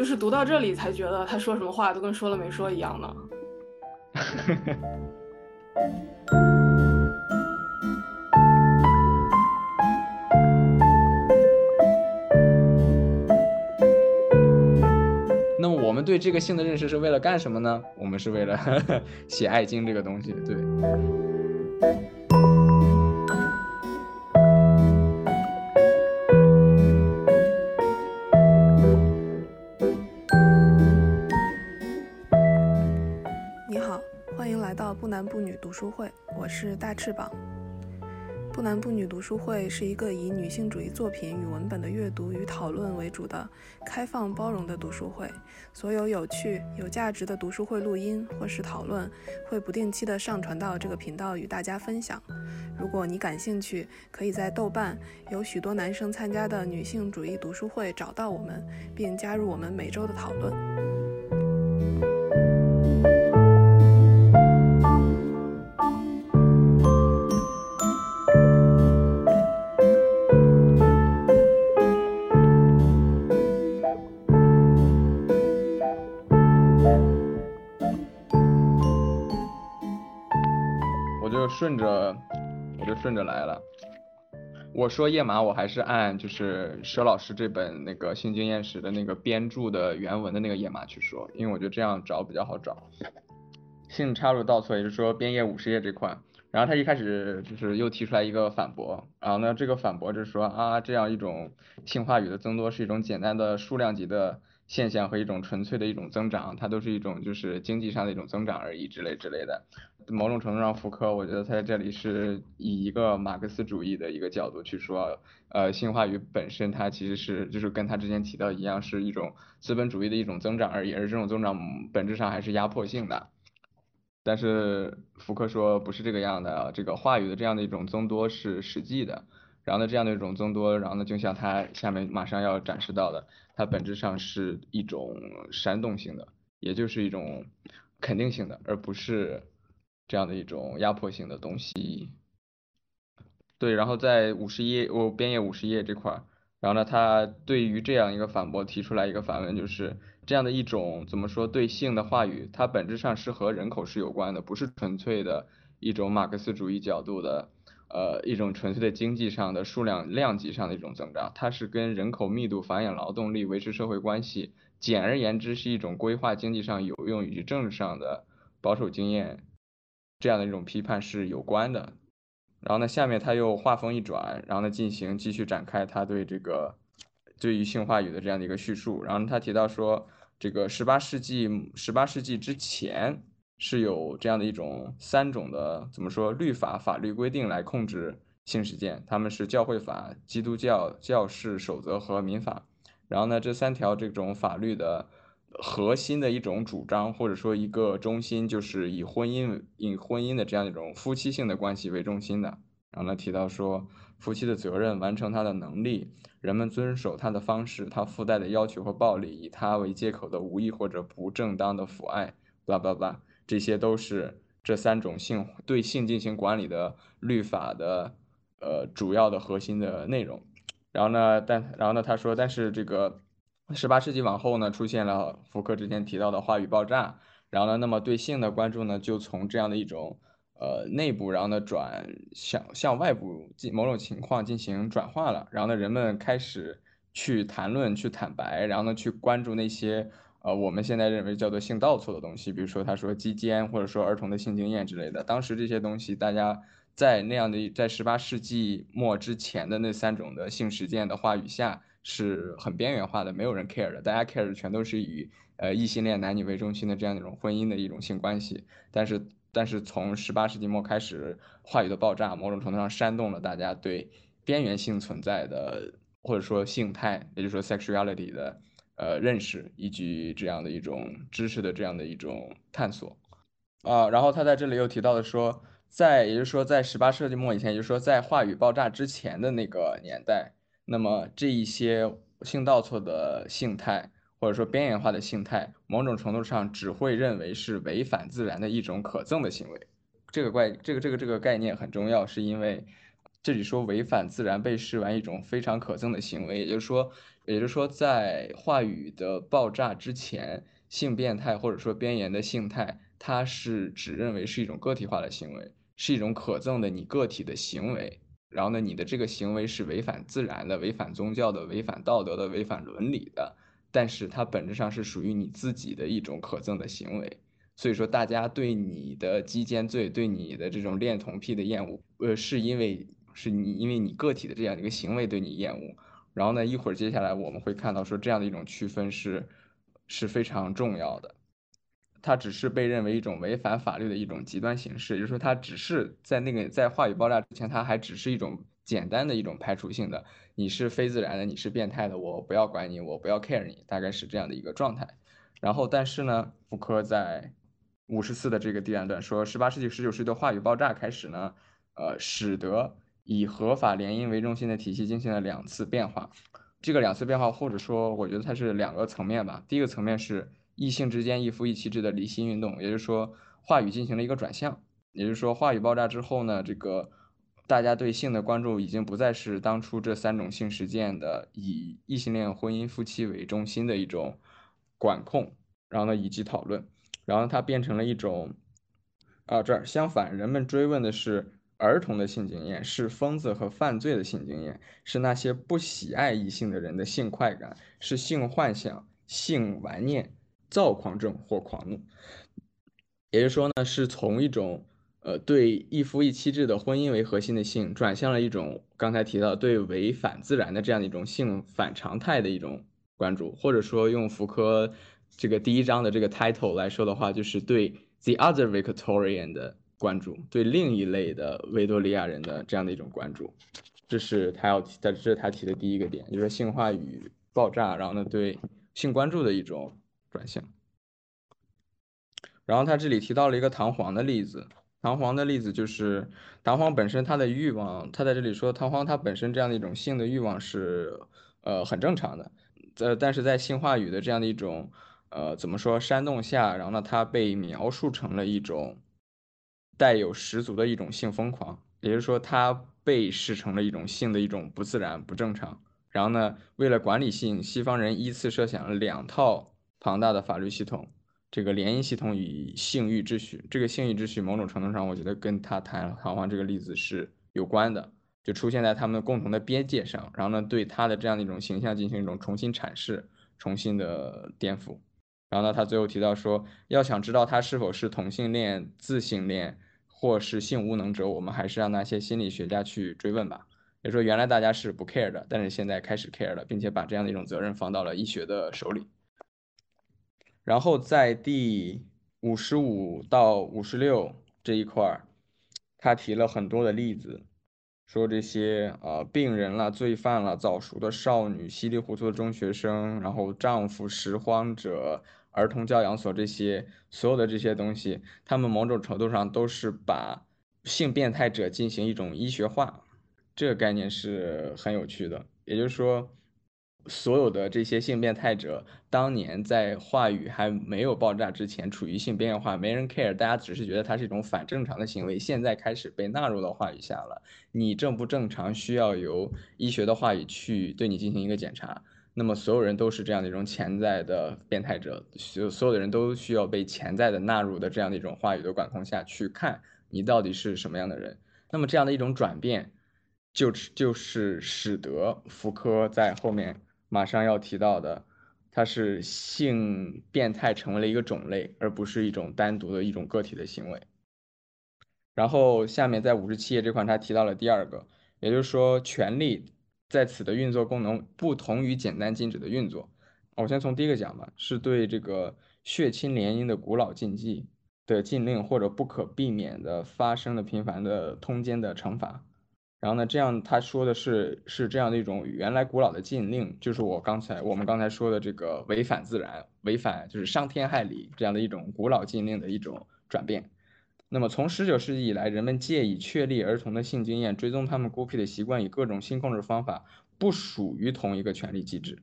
[0.00, 3.14] 就是读到这里才觉得他说什么话都跟说了没说一样呢。
[15.58, 17.82] 那么我们对这个性的认识是为了干什么呢？
[17.98, 18.58] 我们是为了
[19.28, 20.56] 写《爱经》这个东西，对。
[35.24, 37.30] 不女读书会，我是大翅膀。
[38.52, 43.48] 不男不女读书会是一个以女性主义作品与文本的阅读与讨论为主的
[43.86, 45.30] 开放包容的读书会。
[45.72, 49.08] 所有有趣、有价值的读书会录音或是讨论，
[49.48, 52.20] 会不定期的上传到这个频道与大家分享。
[52.76, 54.98] 如果你感兴趣，可以在豆瓣
[55.30, 58.66] 有许多男生参加的女性主义读书会找到我们，
[58.96, 60.52] 并加入我们每周的讨论。
[81.60, 82.16] 顺着，
[82.78, 83.60] 我就顺着来了。
[84.72, 92.74] 我说页码，我还是按就是佘老师这本那个性经验史的那个编著的原文的那个页码去说，因为我觉得这样找比较好找。
[93.90, 96.16] 性插入倒错，也就是说编页五十页这块，
[96.50, 101.52] 然后他一开始就是又提出来一个反驳，然后呢这个反驳就是说啊这样一种
[101.84, 109.62] 性话语的增多是一种简单的数量级的现象和一种纯粹的一种增长，它都是一种就是经济上的一种增长而已之类之类的。
[110.10, 121.58] 某种程度上，福柯我觉得他在这里是以一个马克思主义的一个角度去说，呃，性话语本身它其实是就是跟他之前提到一样，是一种资本主义的一种增长而已，而这种增长
[121.92, 123.28] 本质上还是压迫性的。
[124.22, 129.24] 但是福柯说不是这个样的，这个话语的这样的一种增多是实际的，
[129.64, 135.16] 然后呢这样的一种增多，然后呢就像他下面马上要展示到的，它本质上是一种
[135.52, 136.28] 煽动性的，
[136.58, 137.44] 也就是一种
[138.00, 139.42] 肯定性的，而不是。
[140.10, 142.10] 这样的一种压迫性的东西，
[143.58, 146.24] 对，然后在五十页我编页五十页这块儿，
[146.58, 155.46] 然后呢，他对于这样一个反驳提出来一个反问，就是这样的一种怎么说对性的话语，它本质上是和人口是有关的，不是纯粹的
[155.78, 157.48] 一种马克思主义角度的，
[157.88, 168.24] 呃，一种纯粹的经济上的数量量级上的一种增长，它是跟人口密度、繁衍劳动力、维持社会关系，简而言之是一种规划经济上有用以及政治上的
[168.60, 169.44] 保守经验。
[170.20, 171.94] 这样的一种批判是有关的，
[172.60, 176.76] 然后呢，下面他又话锋一转，然后呢，进行继续展开他对这个
[177.40, 180.06] 对于性话语的这样的一个叙述，然后他提到说，
[180.38, 183.22] 这个十八世纪十八世纪之前
[183.56, 192.66] 是有这样的一种三种的怎么说律法法律规定来控制性实践，他们是教会法、基督教教士守则和民法，
[193.08, 195.08] 然后呢，这三条这种法律的。
[195.52, 202.58] 核心的一种主张，或者说一个中心，就是以婚姻以婚姻的这样一种夫妻性的关系为中心的。
[202.92, 212.34] 然后呢，提到说夫妻的责任、完成他的能力、人们遵守他的方式、他附带的要求和暴力、以他为借口的无意或者不正当的抚爱，
[212.64, 218.14] 叭叭叭，这些都是这三种性对性进行管理的律法的
[218.60, 220.42] 呃主要的核心的内容。
[220.92, 223.22] 然后呢，但然后呢，他说，但是这个。
[223.72, 227.18] 十八世纪往后呢，出现了福柯之前提到的话语爆炸，
[227.50, 230.18] 然后呢，那么对性的关注呢，就从这样的一种
[230.54, 236.82] 呃内部，然后呢转向向外部进某种情况进行转化了，然后呢，人们开始
[237.12, 240.10] 去谈论、去坦白，然后呢，去关注那些
[240.42, 245.22] 呃我们现在认为叫做性倒错的东西，比如说他说鸡奸，或者说儿童的性经验之类的。
[245.22, 246.60] 当时这些东西，大家
[246.94, 251.82] 在那样的在十八世纪末之前的那三种的性实践的话语下。
[252.02, 258.64] 是很边缘化的，没有人 care 的，大家 care 的全都是以呃异性恋男女为中心的这样一种婚姻的一种性关系。
[258.90, 264.10] 但是，但是从十八世纪末开始，话语的爆炸，某种程度上煽动了大家对
[264.44, 265.92] 边缘性存在的
[266.22, 268.60] 或者说性态，也就是说 sexuality 的
[268.96, 273.16] 呃认识，以及这样的一种知识的这样的一种探索
[273.82, 274.08] 啊。
[274.08, 280.54] 然后他在这里又提到的说，在也就是说在十八世纪末以前，也就是说在话语爆炸之前的那个年代。
[280.92, 284.10] 那么这一些性倒错的性态，
[284.40, 289.80] 或者说边缘化的性态，某种程度上只会认为是违反自然的一种可憎的行为。
[290.32, 292.84] 这个怪，这个这个这个概念很重要，是因为
[293.40, 297.12] 这里说违反自然被视为一种非常可憎的行为，也就是说，
[297.46, 308.18] 也就是说，在话语的爆炸之前，性变态或者说边缘的性态，它是只认为是一种个体化的行为，是一种可憎的你个体的行为。
[308.50, 313.56] 然后呢，你的这个行为是违反自然的、违反宗教的、违反道德的、违反伦理的，
[313.90, 317.38] 但是它本质上是属于你自己的一种可憎的行为。
[317.76, 325.96] 所以说，大家对你的基奸罪、对你的这种恋童癖的厌恶，呃，是因为是你因为你个体的这样一个行为对你厌恶。
[326.34, 329.48] 然后呢，一会儿接下来我们会看到说这样的一种区分是
[330.08, 331.34] 是非常重要的。
[332.22, 340.24] 它只是被认为一种违反法律的一种极端形式，也就是说，它只是在那个在话语爆炸之前，它还只是一种简单的一种排除性的，
[340.54, 345.08] 你是非自然的，你是变态的，我不要管你，我不要 care 你，大概是这样的一个状态。
[345.60, 347.52] 然后，但是呢，福柯在
[348.06, 351.54] 五十四的这个第二段说，十八世纪、十九世纪的话语爆炸开始呢，
[351.94, 356.30] 呃，使得以合法联姻为中心的体系进行了两次变化。
[356.82, 359.64] 这个两次变化，或者说，我觉得它是两个层面吧。
[359.68, 360.50] 第一个层面是。
[360.80, 364.82] 异性之间一夫一妻制的离心运动，也就是说，话语进行了一个转向。
[365.12, 367.10] 也就是说，话语爆炸之后呢，这个
[367.66, 374.38] 大家对性的关注已经不再是当初这三种性实践的以异性恋婚姻夫妻为中心的一种
[374.96, 375.54] 管控，
[375.90, 376.88] 然后呢以及讨论，
[377.26, 378.54] 然后它变成了一种
[379.44, 390.32] 啊这儿相反，人们追问的是儿童的性经验，是疯子和犯罪的性经验，是那些不喜爱异性的人的性快感，是性幻想、性玩念。
[390.70, 392.00] 躁狂症或狂怒，
[393.32, 394.84] 也就是说呢，是从一种
[395.20, 402.84] 呃对一夫一妻制的婚姻为核心的性，转向了一种刚才提到对违反自然的这样的一种性反常态的一种
[403.16, 404.94] 关注，或者说用福柯
[405.36, 407.88] 这个第一章的这个 title 来说的话，就是对
[408.22, 413.52] the other Victorian 的关注，对另一类的维多利亚人的这样的一种关注，
[414.06, 418.56] 这是他要提，这是他提的第一个点，就是性话语爆炸，然后呢对
[418.94, 419.96] 性关注的一种。
[420.30, 420.62] 转向，
[422.64, 424.68] 然后他这里提到了一个弹簧的例子，
[425.02, 426.30] 弹簧的例子就是
[426.62, 431.18] 弹簧本身它的欲望，他在这里说弹簧它本身这样的一种性的欲望是
[431.62, 432.52] 呃很正常的，
[432.98, 434.92] 呃但是在性话语的这样的一种
[435.30, 438.98] 呃怎么说煽动下，然后呢它被描述成了一种
[439.96, 449.74] 带有十足的一种性疯狂，也就是说它被视成了一种性的一种不自然不正常，然后呢为了管理性，西方人依次设想了两套。
[450.00, 451.08] 庞大的法律系统，
[451.50, 458.12] 这个联姻系统与性欲秩序，这个性欲秩序某种程度上，我觉得跟他谈弹簧这个例子是有关的，
[458.42, 464.98] 就出现在他们共同的边界上，然后呢，对他的这样的一种形象进行一种重新阐释、重新的颠覆。
[465.50, 473.66] 然后呢，他最后提到说，要想知道他是否是同性恋、自性恋或是性无能者，我们还是让那些心理学家去追问吧。
[474.02, 479.08] 也说原来大家是不 care 的，但是现在开始 care 了，并且把这样的一种责任放到了医学的手里。
[480.64, 482.06] 然后在第
[482.40, 485.26] 五十五到五十六这一块儿，
[485.98, 487.42] 他提了很多的例子，
[488.06, 500.46] 说这些呃病人啦、罪犯啦、早熟的少女、稀里糊涂的中学生，然后丈夫拾荒者、儿童教养所这些所有的这些东西，他们某种程度上都是把
[500.84, 503.02] 性变态者进行一种医学化，
[503.56, 506.30] 这个概念是很有趣的，也就是说。
[507.06, 515.38] 所有的这些性变态者，当年在话语还没有爆炸之前，处于性边缘化，没人 care，大家只是觉得它是一种反正常的行为。
[515.38, 517.42] 现在开始被纳入到话语下了，
[517.72, 522.02] 你正不正常，需要由医学的话语去对你进行一个检查。
[522.32, 529.80] 那么所有人都是这样的一种潜在的变态者，所所有的人都需要被潜在的纳入的这样的一种话语的管控下去看
[530.10, 531.38] 你到底是什么样的人。
[531.72, 532.92] 那么这样的一种转变，
[533.52, 536.80] 就就是使得福柯在后面。
[537.10, 538.24] 马上要提到的，
[538.70, 544.00] 它是性变态成为了一个种类，而不是一种单独的一种个体的行为。
[545.34, 548.06] 然后下面在五十七页这块，他提到了第二个，
[548.40, 549.72] 也就是说，权力
[550.08, 553.10] 在此的运作功能不同于简单禁止的运作。
[553.56, 557.68] 我先从第一个讲吧，是对这个血亲联姻的古老禁忌
[558.06, 562.44] 的禁令，或者不可避免的发生的频繁的通奸的惩罚。
[563.00, 573.70] 然后呢，这样他说的是是这样的一种原来古老的禁令，就是我刚才我们刚才说的这个违反自然、违反就是伤天害理这样的一种古老禁令的一种转变。
[574.28, 580.04] 那么从十九世纪以来，人们借以确立儿童的性经验、追踪他们孤僻的习惯，以各种性控制方法，
[580.38, 582.18] 不属于同一个权利机制。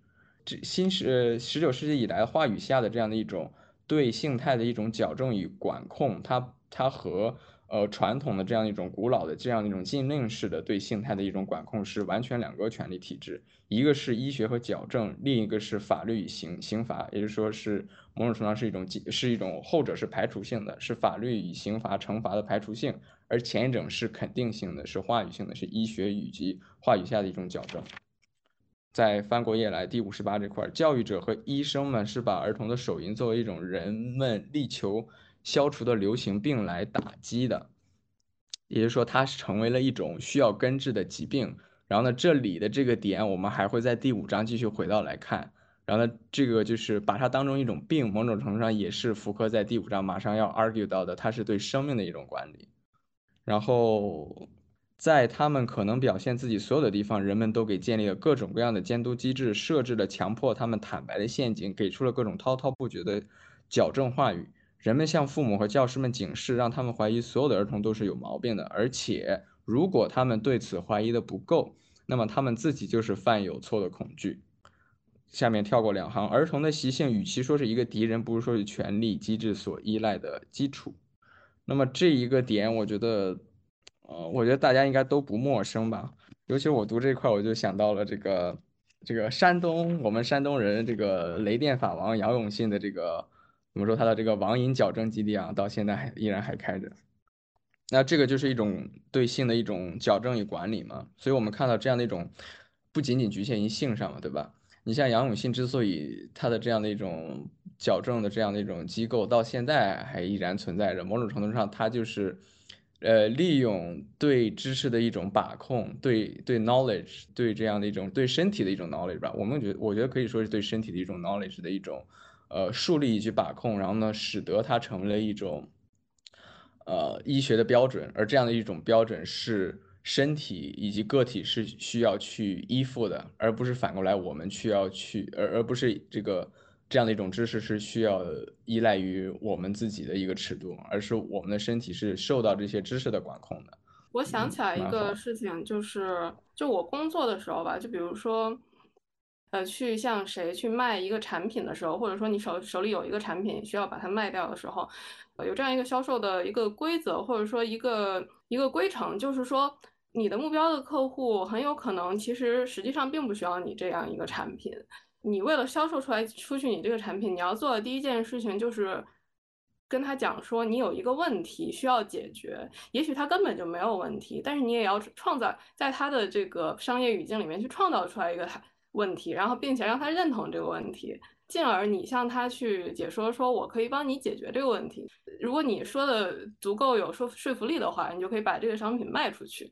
[0.45, 3.51] 这新是十九世纪以来话语下的这样的一种
[3.87, 7.35] 对性态的一种矫正与管控，它它和
[7.67, 22.93] 呃传统的这样一种古老的这样一种禁令式的对性态的一种管控是完全两个权力体制，一个是医学和矫正，另一个是法律与刑刑罚，也就是说是某种程度上是一种是一种后者是排除性的，是法律与刑罚惩罚的排除性，
[23.27, 27.83] 而前一种是肯定性的，是话语性的，是医学以及话语下的一种矫正。
[28.93, 35.07] 在翻过页来，第五十八这块，教育者和医生们是把儿童的手淫作为一种人们力求
[35.47, 37.69] 消除的流行病来打击的，
[38.67, 41.55] 也就是说，它成为了一种需要根治的疾病。
[41.87, 45.53] 然后呢，这里的这个点，我们还会在第五章继续回到来看。
[45.85, 52.67] 然后呢，这个就是把它当成一种病，某种程度上也是福柯在第五章马上要 argue 到的，它是对生命的一种管理。
[53.45, 54.49] 然后。
[54.97, 63.21] 在他们可能表现自己所有的地方，人们都给建立了各种各样的监督机制，设置了强迫他们坦白的陷阱，给出了各种滔滔不绝的
[63.69, 64.49] 矫正话语。
[64.77, 74.41] 人们向父母和教师们警示，让他们怀疑所有的儿童都是有毛病的，而且如果他们对此怀疑的不够，那么他们自己就是犯有错的恐惧。
[75.27, 80.95] 下面跳过两行，儿童的习性与其说是一个敌人，不如说是权力机制所依赖的基础。
[81.65, 83.39] 那么这一个点，我觉得。
[84.09, 86.13] 呃，我觉得大家应该都不陌生吧，
[86.45, 88.57] 尤其我读这块，我就想到了这个
[89.03, 93.27] 这个山东，我们山东人这个雷电法王杨永信的这个
[93.77, 96.91] 我们说他的这个网瘾矫正基地啊，到现在还依然还开着。
[97.91, 102.27] 那这个就是一种对性的一种矫正与管理嘛，所以我们看到这样的一种
[102.91, 104.51] 不仅仅局限于性上嘛，对吧？
[104.83, 112.35] 你像杨永信之所以他的这样的一种矫正的这样的一种机构到现在还依然存在着，某种程度上他就是。
[112.99, 122.03] 呃，利用对知识的一种把控，对对 knowledge，对这样的一种对身体的一种 knowledge 吧，我们觉我觉得可以说是对身体的一种 knowledge 的一种
[122.49, 125.67] 呃树立以及把控，然后呢，使得它成为了一种
[126.85, 136.51] 呃医学的标准，而这样的一种标准是身体以及个体是需要去依附的，而不是反过来我们需要去，而而不是这个。
[136.89, 138.23] 这样的一种知识是需要
[138.63, 143.77] 依赖于我们自己的一个尺度，而是我们的身体是受到这些知识的管控的。
[144.13, 148.57] 我想起来一个事情，就是就我工作的时候吧，就比如说，
[149.49, 154.87] 呃，去向谁去卖一个产品的时候，或者说你手手里有一个产品需要把它卖掉的时候，
[155.37, 159.73] 呃有这样一个销售的一个规则，或者说一个一个规程，就是说
[160.11, 164.73] 你的目标的客户很有可能其实实际上并不需要你这样一个产品。
[165.21, 169.03] 你为了销售出来出去你这个产品，你要做的第一件事情就是
[169.87, 178.47] 跟他讲说你有一个问题需要解决，也许他根本就没有问题，但是你也要创造在他的这个商业语境里面去创造出来一个
[178.97, 185.07] 问题，然后并且让他认同这个问题，进而你向他去解说说我可以帮你解决这个问题。
[185.39, 189.71] 如果你说的足够有说说服力的话，你就可以把这个商品卖出去。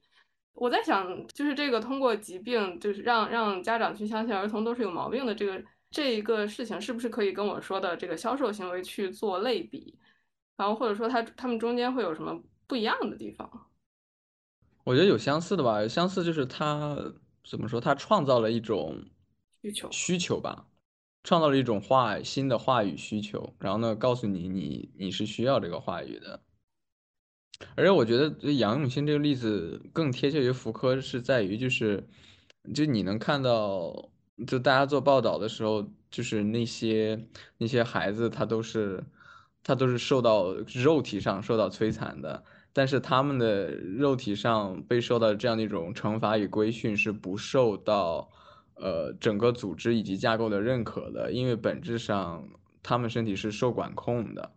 [0.54, 9.98] 我在想，就是这个通过疾病，就是让让家长去相信儿童都是有毛病的这个这一个事情，是不是可以跟我说的这个销售行为去做类比？
[10.56, 13.50] 然后或者说他他们中间会有什么不一样的地方？
[14.86, 16.96] 我觉得有相似的吧，相似就是他
[17.44, 19.04] 怎么说，他创造了一种
[19.66, 20.68] 需求需求吧，
[21.24, 26.42] 创造了一种话新的话语需求，然后呢，告诉你你你是需要这个话语的。
[27.76, 32.08] 而且我觉得杨永信这个例子更贴切于福柯，是在于就是，
[32.76, 34.10] 就你能看到，
[34.46, 39.04] 就大家做报道的时候，就是那些那些孩子，他都是
[39.64, 48.30] 他都是受到肉体上受到摧残的，但是他们的肉体上被受到这样的一种惩罚与规训是不受到
[48.76, 52.48] 呃整个组织以及架构的认可的，因为本质上
[52.84, 54.54] 他们身体是受管控的。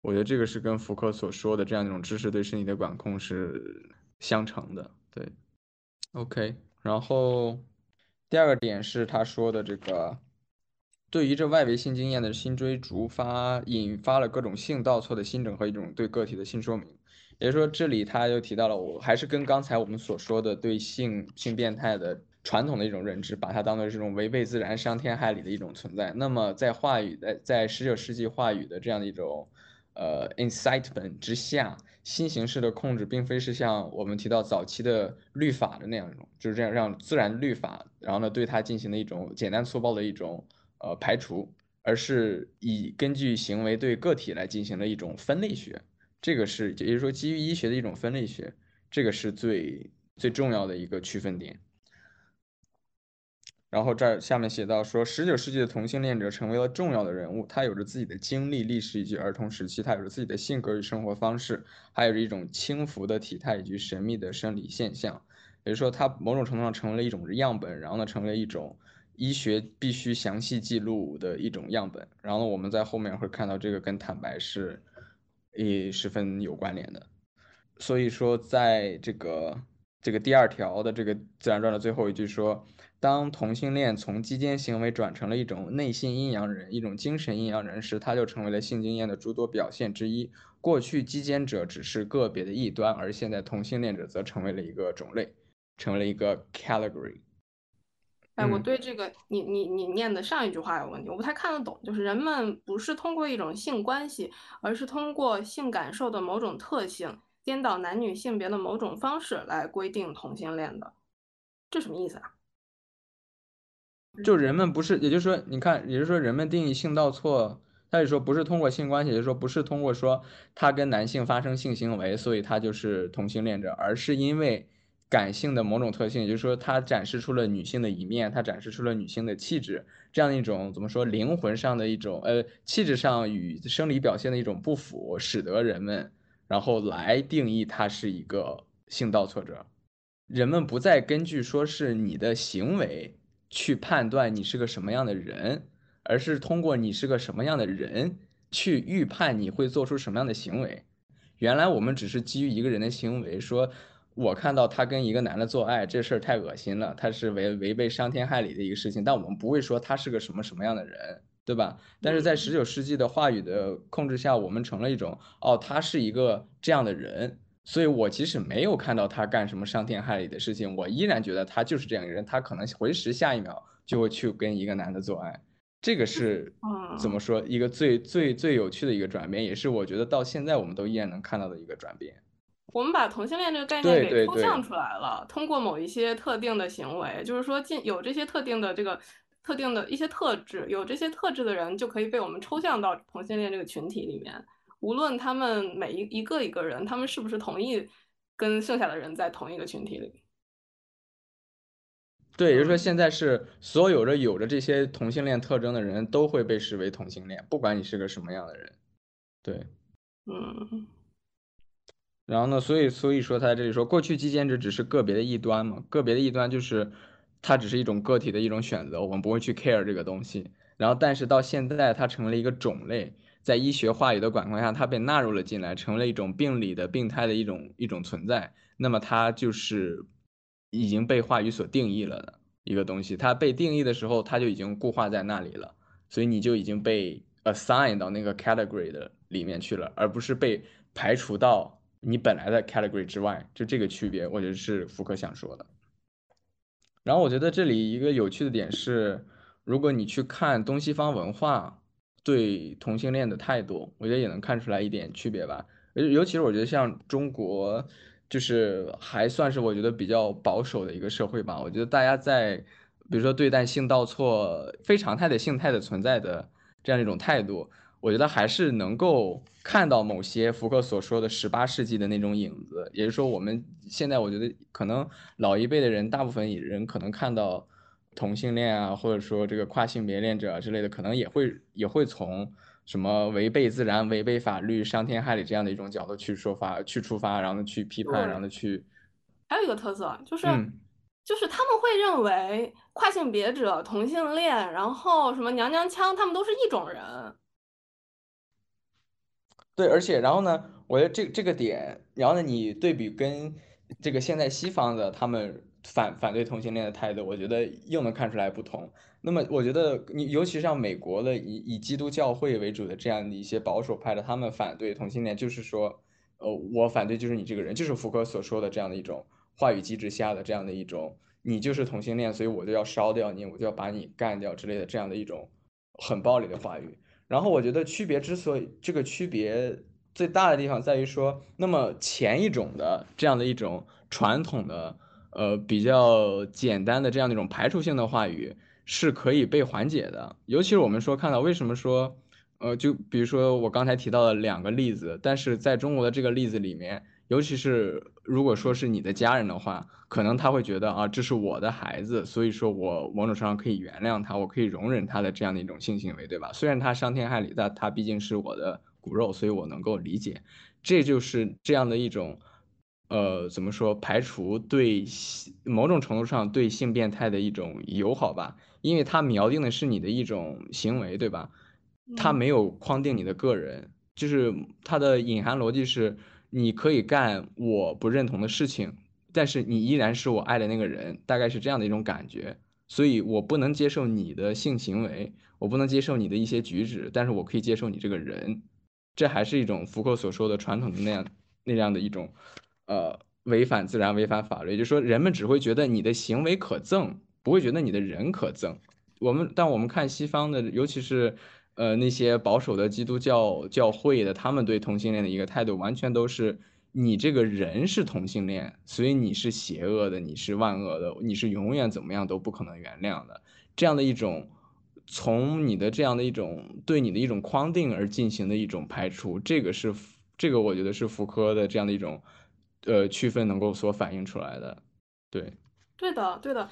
[0.00, 5.28] 我觉得这个是跟福柯所说的这样一种知识对身体的管控是相成的，对。
[6.12, 7.58] OK，然后
[8.30, 10.16] 第二个点是他说的这个，
[11.10, 16.86] 对于这外围性经验的新追逐发，引发了各种性倒错的新整合一种对个体的新说明。
[17.38, 26.12] 也就是说，这里他又提到了，我还是跟刚才我们所说的对性性变态的传统的一种认知，把它当做这种违背自然、伤天害理的一种存在。
[26.14, 29.48] 那么在话语在在十九世纪话语的这样的一种。
[30.00, 40.46] 呃，incitement 之下，新形式的控制并非是像我们提到早期的律法的那样一种，就是这样让自然律法，然后呢对它进行的一种简单粗暴的一种
[40.78, 41.52] 呃排除，
[41.82, 45.82] 而是以根据行为对个体来进行的一种分类学，
[46.22, 48.54] 这个是也就是说基于医学的一种分类学，
[48.92, 51.58] 这个是最最重要的一个区分点。
[53.70, 65.20] 然后这儿下面写到说，十九世纪的同性恋者成为了重要的人物，他有着自己的经历、历史以及儿童时期，他有着自己的性格与生活方式，还有着一种轻浮的体态以及神秘的生理现象。
[65.64, 68.74] 也就是说，他某种程度上成为了一种样本，然后呢，成为了一种
[69.16, 72.08] 医学必须详细记录的一种样本。
[72.22, 74.82] 然后呢，我们在后面会看到这个跟坦白是，
[75.52, 77.06] 也十分有关联的。
[77.76, 79.60] 所以说，在这个
[80.00, 82.66] 这个第二条的这个自然段的最后一句说。
[83.00, 90.32] 当同性恋从基奸行为转成了一种内心阴阳人、一种精神阴阳人时，他就成为了性经验的诸多表现之一。
[90.60, 95.32] 过去基奸者只是个别的异端，而现在同性恋者则成为了一个种类，
[95.76, 97.20] 成为了一个 category。
[98.34, 101.80] 哎，我对这个你你你念的上一句话有问题，我不太看得懂。
[101.84, 110.92] 就是人们不是通过一种性关系，而是通过性感受的某种特性，颠倒男女性别的某种方式来规定同性恋的，
[111.70, 112.34] 这什么意思啊？
[114.24, 120.22] 就人们不是，也就是说，你看，也就是说，人们定义性倒错，他就说不是通过性关系，也就是说不是通过说
[120.54, 124.68] 他跟男性发生性行为，所以他就是同性恋者，而是因为
[125.08, 136.10] 感性的某种特性，也就是说他展示出了女性的一面，他展示出了女性的气质，这样一种怎么说灵魂上的一种呃气质上与生理表现的一种不符，使得人们
[136.46, 139.64] 然后来定义他是一个性倒错者，
[140.26, 143.17] 人们不再根据说是你的行为。
[143.50, 145.68] 去判断你是个什么样的人，
[146.02, 148.18] 而是通过你是个什么样的人
[148.50, 150.84] 去预判你会做出什么样的行为。
[151.38, 153.70] 原来我们只是基于一个人的行为，说
[154.14, 159.04] 我看到他跟一个男的做爱，这事儿太恶心了，他是违违背伤天害理的一个事情。
[159.04, 161.78] 但我们不会说他是个什么什么样的人，对吧？
[162.02, 167.38] 但是在十九世纪的话语的控制下，我们成了一种哦，他是一个这样的人。
[167.68, 172.24] 所以，我即使没有看到他干什么伤天害理的事情，我依然觉得他就是这样一个人。
[172.24, 175.38] 他可能回时下一秒就会去跟一个男的做爱，
[175.82, 176.50] 这个是
[176.98, 177.42] 怎么说？
[177.46, 182.16] 一个最最最有趣的一个转变，也是我觉得到现在我们都依然能看到的一个转变。
[182.72, 188.98] 我们把同性恋这个概念给抽象出来了，通过某一些特定的行为，就是说，进有这些特定的这个
[189.44, 194.42] 特定的一些特质，有这些特质的人就可以被我们抽象到同性恋这个群体里面。
[194.80, 197.88] 无论他们每一一个一个人，他们是不是同意
[198.36, 200.22] 跟剩下的人在同一个群体里？
[202.36, 208.72] 对，也就是说，现在是所有着有着这些同性恋特征的人都会被视为同性恋，不管你是个什么样的人。
[209.42, 209.66] 对，
[210.26, 210.86] 嗯。
[212.26, 212.60] 然后呢？
[212.60, 215.82] 所以，所以说他在这里说，过去基奸者只是个别的异端嘛？
[215.88, 216.92] 个别的异端就是
[217.40, 220.52] 它只是一种个体的一种选择，我们不会去 care 这个东西。
[220.76, 223.14] 然后，但是到现在，它成为了一个种类。
[223.48, 228.52] 在医学话语的管控下，它被纳入了进来，成为了一种病理的病态的一种一种存在。
[228.76, 230.04] 那么它就是
[230.68, 233.16] 已经被话语所定义了的一个东西。
[233.16, 235.74] 它被定义的时候，它就已经固化在那里了，
[236.10, 243.48] 所以你就已经被 assign 到那个 category 的里面去了，而不是被排除到你本来的 category 之外。
[243.54, 245.64] 就这个区别，我觉得是福柯想说的。
[247.02, 249.24] 然后我觉得这里一个有趣的点是，
[249.64, 251.80] 如果你去看东西方文化。
[252.28, 255.64] 对同性恋的态度，我觉得也能看出来一点区别吧。
[255.94, 257.82] 尤尤其是我觉得像中国，
[258.28, 261.58] 就是还算是我觉得比较保守的一个社会吧。
[261.58, 262.58] 我觉得大家在，
[263.10, 266.46] 比如说对待性倒错非常态的性态的存在的
[266.84, 272.90] 这样一种态度，我觉得还是能够看到某些福克所说的十八世纪的那种影子。
[272.92, 277.66] 也就是说，我们现在我觉得可能老一辈的人，大部分人可能看到。
[278.18, 282.52] 同性恋啊，或者说这个跨性别恋者之类的，可能也会也会从
[282.84, 288.84] 什么违背自然、违背法律、伤天害理这样的一种角度去说法、去出发，然后去批判，然后去。
[289.48, 290.46] 还有一个特色就是，
[291.24, 297.00] 就是他们会认为跨性别者、同性恋，然后什么娘娘腔，他们都是一种人。
[299.76, 303.54] 对，而且然后呢，我觉得这这个点，然后呢，你对比跟
[304.02, 305.62] 这个现在西方的他们。
[305.84, 308.90] 反反对同性恋的态度，我觉得又能看出来不同。
[309.20, 316.00] 那么，我觉得你尤其像美国的以以基督教会为主的这样的一些保守派的，他们反对同性恋，就是说，
[316.38, 325.50] 呃，我反对就是你这个人，就是福柯所说的这样的一种话语机制下的这样的一种，你就是同性恋，所以我就要烧掉你，我就要把你干掉之类的这样的一种
[325.94, 326.96] 很暴力的话语。
[327.26, 329.80] 然后，我觉得区别之所以这个区别
[330.14, 334.96] 最大的地方在于说，那么前一种的这样的一种传统的。
[335.30, 342.16] 呃，比较简单的这样的一种排除性的话语是可以被缓解的，尤其是我们说看到为什么说，
[342.58, 356.50] 呃，就比如说我刚才提到的两个例子，但是在中国的这个例子里面尤其是如果说是你的家人的话，可能他会觉得啊，这是我的孩子，所以说我某种程度上可以原谅他，我可以容忍他的这样的一种性行为，对吧？
[356.54, 360.40] 虽然他伤天害理，但他毕竟是我的骨肉，所以我能够理解。
[360.82, 362.38] 这就是这样的一种，
[363.08, 363.94] 呃，怎么说？
[363.94, 365.04] 排除对
[365.64, 371.50] 某种程度上对性变态的一种友好吧，因为他瞄定的是你的一种行为，对吧？
[372.16, 376.16] 他没有框定你的个人，就是他的隐含逻辑是。
[376.50, 378.96] 你可以干我不认同的事情，
[379.34, 382.56] 但是你依然是我爱的那个人，大概是这样的一种感觉。
[382.88, 388.62] 所以我不能接受你的性行为，我不能接受你的一些举止，但是我可以接受你这个人。
[389.14, 391.26] 这还是一种福柯所说的传统的那样
[391.64, 392.32] 那样的一种，
[392.88, 394.76] 呃，违反自然、违反法律。
[394.76, 398.74] 就是说，人们只会觉得你的行为可憎，不会觉得你的人可憎。
[399.20, 401.36] 我们，但我们看西方的，尤其是。
[401.80, 406.58] 呃，那些保守的基督教教会的，他们对同性恋的一个态度，完全都是
[406.90, 413.42] 你这个人是同性恋，所以你是邪恶的，你是万恶的，你是永远怎么样都不可能原谅的。
[413.76, 414.50] 这样的一种
[415.06, 419.94] 从你的这样的一种对你的一种框定而进行的一种排除，这个是
[420.36, 422.20] 这个我觉得是福柯的这样的一种
[422.88, 424.82] 呃区分能够所反映出来的。
[425.30, 425.52] 对，
[425.96, 426.68] 对的，对的。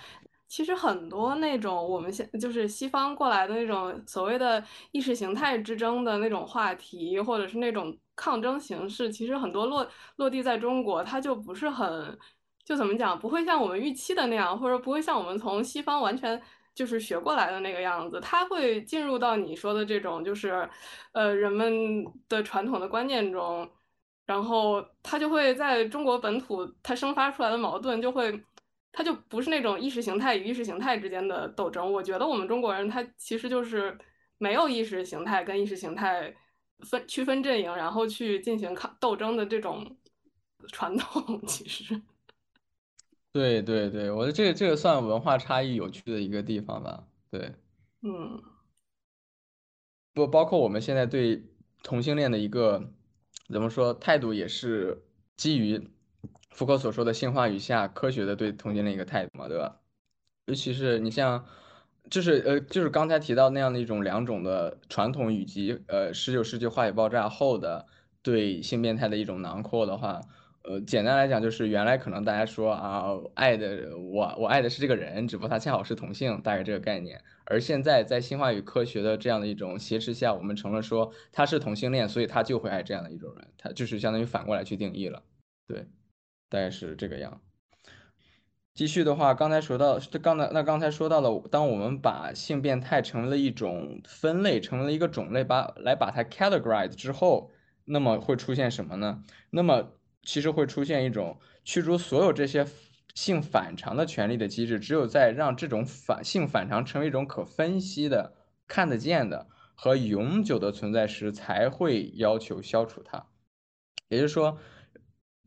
[0.48, 9.84] 其实很多那种我们现就是西方过来的那种所谓的意识形态之争的那种话题，或者是那种抗争形式，其实很多落
[10.16, 12.16] 落地在中国，它就不是很
[12.64, 16.40] 就怎么讲，不会像我们预期的那样，或者不会像我们从西方完全
[16.76, 20.68] 就是学过来的那个样子，它会进入到你说的这种就是
[21.10, 23.68] 呃人们的传统的观念中，
[24.26, 28.44] 然后它就会在中国本土它生发出来的矛盾就会。
[28.98, 31.92] 它就不是那种意识形态与意识形态之间的斗争。
[31.92, 33.94] 我觉得我们中国人他其实就是
[34.38, 36.34] 没有意识形态跟意识形态
[36.80, 39.98] 分区分阵营，然后去进行抗斗争的这种
[40.72, 41.38] 传统。
[41.46, 42.00] 其实，
[43.34, 47.04] 对对对，我觉得这个这个算文化差异有趣的一个地方吧。
[47.30, 47.52] 对，
[48.00, 48.42] 嗯，
[50.14, 51.44] 不包括我们现在对
[51.82, 52.90] 同性恋的一个
[53.48, 55.02] 怎么说态度，也是
[55.36, 55.88] 基于。
[56.50, 59.78] 福柯所说的性化语下科学的对同性恋一个态度嘛，对吧？
[60.46, 61.44] 尤其是你像，
[62.08, 67.84] 就是呃，就是刚才提到那样的一种两种的传统以及呃十九世纪化学爆炸后的
[68.22, 70.22] 对性变态的一种囊括的话，
[70.68, 77.22] 呃，简单来讲就是原来可能大家说啊，爱的我我爱的是这个人，只不过他恰好是同性，大概这个概念。
[77.44, 85.22] 而现在在性化与科学的这样的一种挟持下，我们成了说他是同性恋，所以他就会爱这样的一种人，他就是相当于反过来去定义了，
[85.68, 85.86] 对。
[86.48, 87.40] 大概是这个样。
[88.74, 97.50] 继续的话，刚才说到，刚才那刚才说到了，当我们把性变态成为了一种分类，成为了一个种类，把来把它 categorize 之后，
[97.84, 99.24] 那么会出现什么呢？
[99.50, 99.92] 那么
[100.26, 102.66] 其实会出现一种驱逐所有这些
[103.14, 104.78] 性反常的权利的机制。
[104.78, 108.34] 只有在让这种反性反常成为一种可分析的、
[108.68, 113.26] 看得见的和永久的存在时，才会要求消除它。
[114.10, 114.58] 也就是说。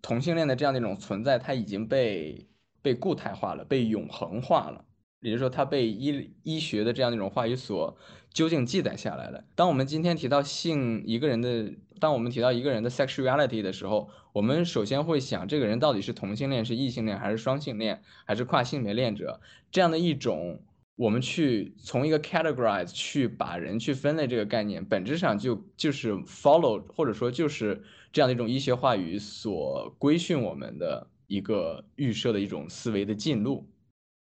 [0.01, 2.47] 同性恋的这样的一种存在，它已经被
[2.81, 4.85] 被固态化了，被永恒化了。
[5.19, 7.97] 也就是说，它被医医学的这样的一种话语所
[8.33, 9.43] 究竟记载下来了。
[9.55, 19.39] 当我们今天提到性一个人的，当我们提到一个人的 sexuality 的时候，我们首先会想，这个人到底是同性恋、是异性恋，还是双性恋，还是跨性别恋者？
[19.71, 20.61] 这样的一种。
[20.95, 33.65] 我们去从一个 categorize 去把人去分类这个概念，本质上就就是 follow 或者说就是这样的一种医学话语所规训我们的一个预设的一种思维的进路，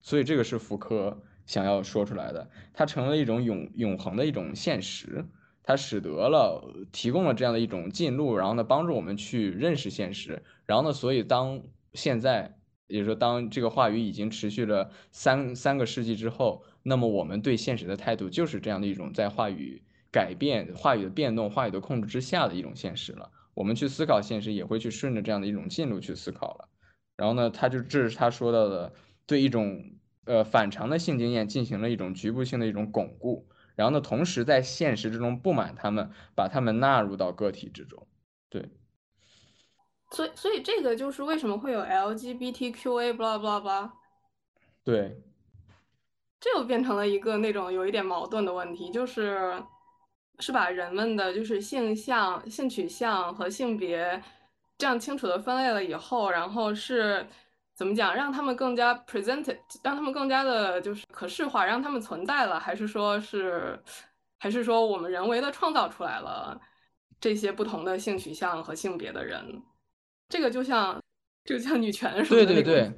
[0.03, 5.25] 所以这个是福柯想要说出来的，它成了一种永永恒的一种现实，
[5.63, 11.61] 它使得了提供了这样的一种进路，然后呢帮助我们去认识现实，然后呢所以当
[11.93, 12.55] 现在。
[12.91, 23.29] 也就是说，当这个话语已经持续了三三个世纪之后，那么我们对现实的态度就是这样的一种在话语改变、话语的变动、话语的控制之下的一种现实了。
[23.53, 26.67] 我们去思考现实，也会去顺着这样的一种进路去思考了。
[27.15, 28.91] 然后呢，他就这是他说到的，
[29.27, 29.85] 对一种
[30.29, 33.49] 呃反常的性经验进行了一种局部性的一种巩固。
[33.75, 38.07] 然后呢，同时在现实之中不满他们，把他们纳入到个体之中。
[38.49, 38.69] 对。
[40.11, 43.91] 所以，所以这个就是为什么会有 LGBTQA blah blah blah。
[44.83, 45.21] 对，
[46.39, 49.63] 这又变成了一个那种有一点矛盾的问题，就是
[50.39, 54.21] 是把人们的就是性向、性取向和性别
[54.77, 57.25] 这样清楚的分类了以后，然后是
[57.79, 63.81] 怎么讲，让他们更加 presented，让他们更加的就是可视化，让他们存在了，还是说是，
[64.37, 66.59] 还是说我们人为的创造出来了
[67.21, 69.63] 这些不同的性取向和性别的人？
[70.27, 71.01] 这个就像
[71.45, 72.45] 就像女权什么的。
[72.47, 72.91] 对对对，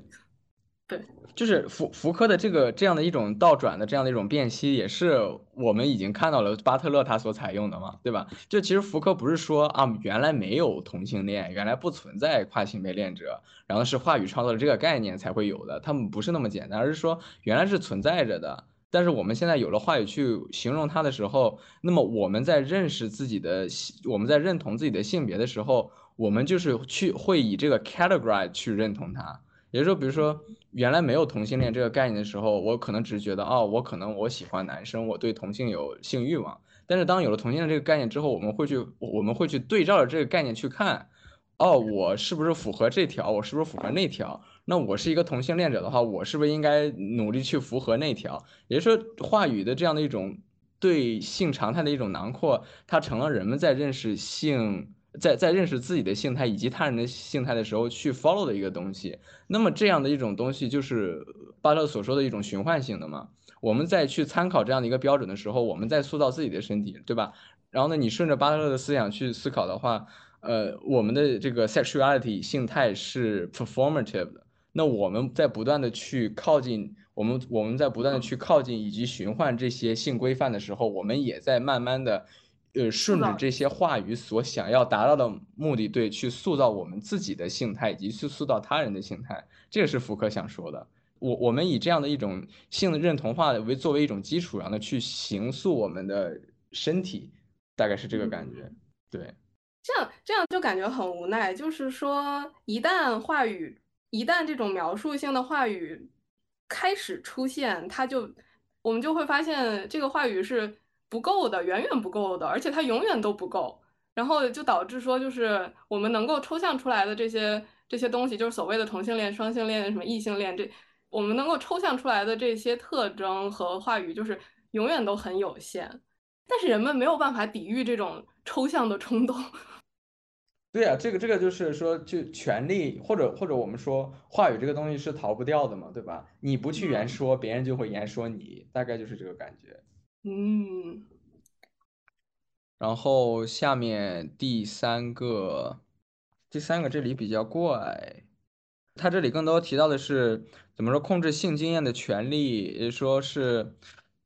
[0.91, 0.99] 对，
[1.33, 5.21] 就是福福柯的这个这样的一种倒转的这样的一种辨析，也是
[5.53, 8.27] 我们已经看到了巴特勒他所采用的嘛，对吧？
[8.49, 18.65] 就其实福柯不是说啊，原来没有同性恋，原来不存在跨性别恋者，然后是话语创造了这个概念才会有的，他们不是那么简单，而是说原来是存在着的。
[18.89, 23.65] 但是我们现在有了话语去形容它的时候，那么我们在认识自己的，
[24.09, 29.39] 我们在认同自己的性别的时候，我们就是去会以这个 category 去认同它。
[29.71, 36.59] 也就是说，比如说原来没有同性恋这个概念的时候，我可能只是觉得，哦，我可能我喜欢男生，我对同性有性欲望。
[36.87, 41.09] 但是当有了同性恋这个概念之后，我们会去我们会去对照着这个概念去看，
[41.57, 43.31] 哦，我是不是符合这条？
[43.31, 44.41] 我是不是符合那条？
[44.65, 48.43] 那我是一个同性恋者的话，我是不是应该努力去符合那条？
[48.67, 50.37] 也就是说，话语的这样的一种
[50.79, 59.17] 对性常态的一种囊括，它成了人们在认识性，在在认识自己的性态以及他人的性态的时候去 follow 的一个东西。
[59.47, 61.25] 那么这样的一种东西，就是
[61.61, 63.29] 巴特所说的一种循环性的嘛。
[63.59, 67.33] 我们在去参考这样的一个标准的时候，我们在塑造自己的身体，对吧？
[67.69, 70.07] 然后呢，你顺着巴特勒的思想去思考的话，
[70.39, 74.45] 呃，我们的这个 sexuality 性态是 performative 的。
[74.71, 82.25] 那我们在不断的去靠近我们，我们在不断的去靠近以及循环这些性规范的时候，我们也在慢慢的，
[82.73, 89.45] 呃，顺着这些话语所想要达到的目的，对，去塑造我们自己的性态，以及去塑造他人的性态。
[89.69, 90.87] 这个是福柯想说的。
[91.19, 96.39] 我我们以这样的一种性的认同化为作为一种基础，然后呢去形塑我们的
[96.71, 97.31] 身体，
[97.75, 98.71] 大概是这个感觉。
[99.09, 99.33] 对，
[99.83, 103.77] 这样这样就感觉很无奈，就是说一旦话语。
[104.13, 106.09] 一旦这种描述性的话语
[106.67, 108.29] 开始出现，它就
[108.81, 110.80] 我们就会发现这个话语是
[111.11, 113.81] 不够的，远远不够的，而且它永远都不够。
[114.13, 120.69] 然后就导致说，就是我们能够抽象出来的这些这些东西，就是所谓的同性恋、双性恋、什么异性恋，这
[121.09, 124.39] 我们能够抽象出来的这些特征和话语，就是
[124.71, 126.01] 永远都很有限。
[126.47, 129.35] 但是人们没有办法抵御这种抽象的冲动。
[130.73, 136.25] 对呀，这个这个就是说，就权力或者或者我们说话语这个东西是逃不掉的嘛，对吧？
[136.39, 139.77] 你不去言说，别人就会言说你，大概就是这个感觉。
[140.23, 141.03] 嗯。
[142.77, 145.81] 然后下面第三个，
[146.49, 148.23] 第三个这里比较怪，
[148.95, 153.75] 他这里更多提到的是怎么说控制性经验的权利，也说是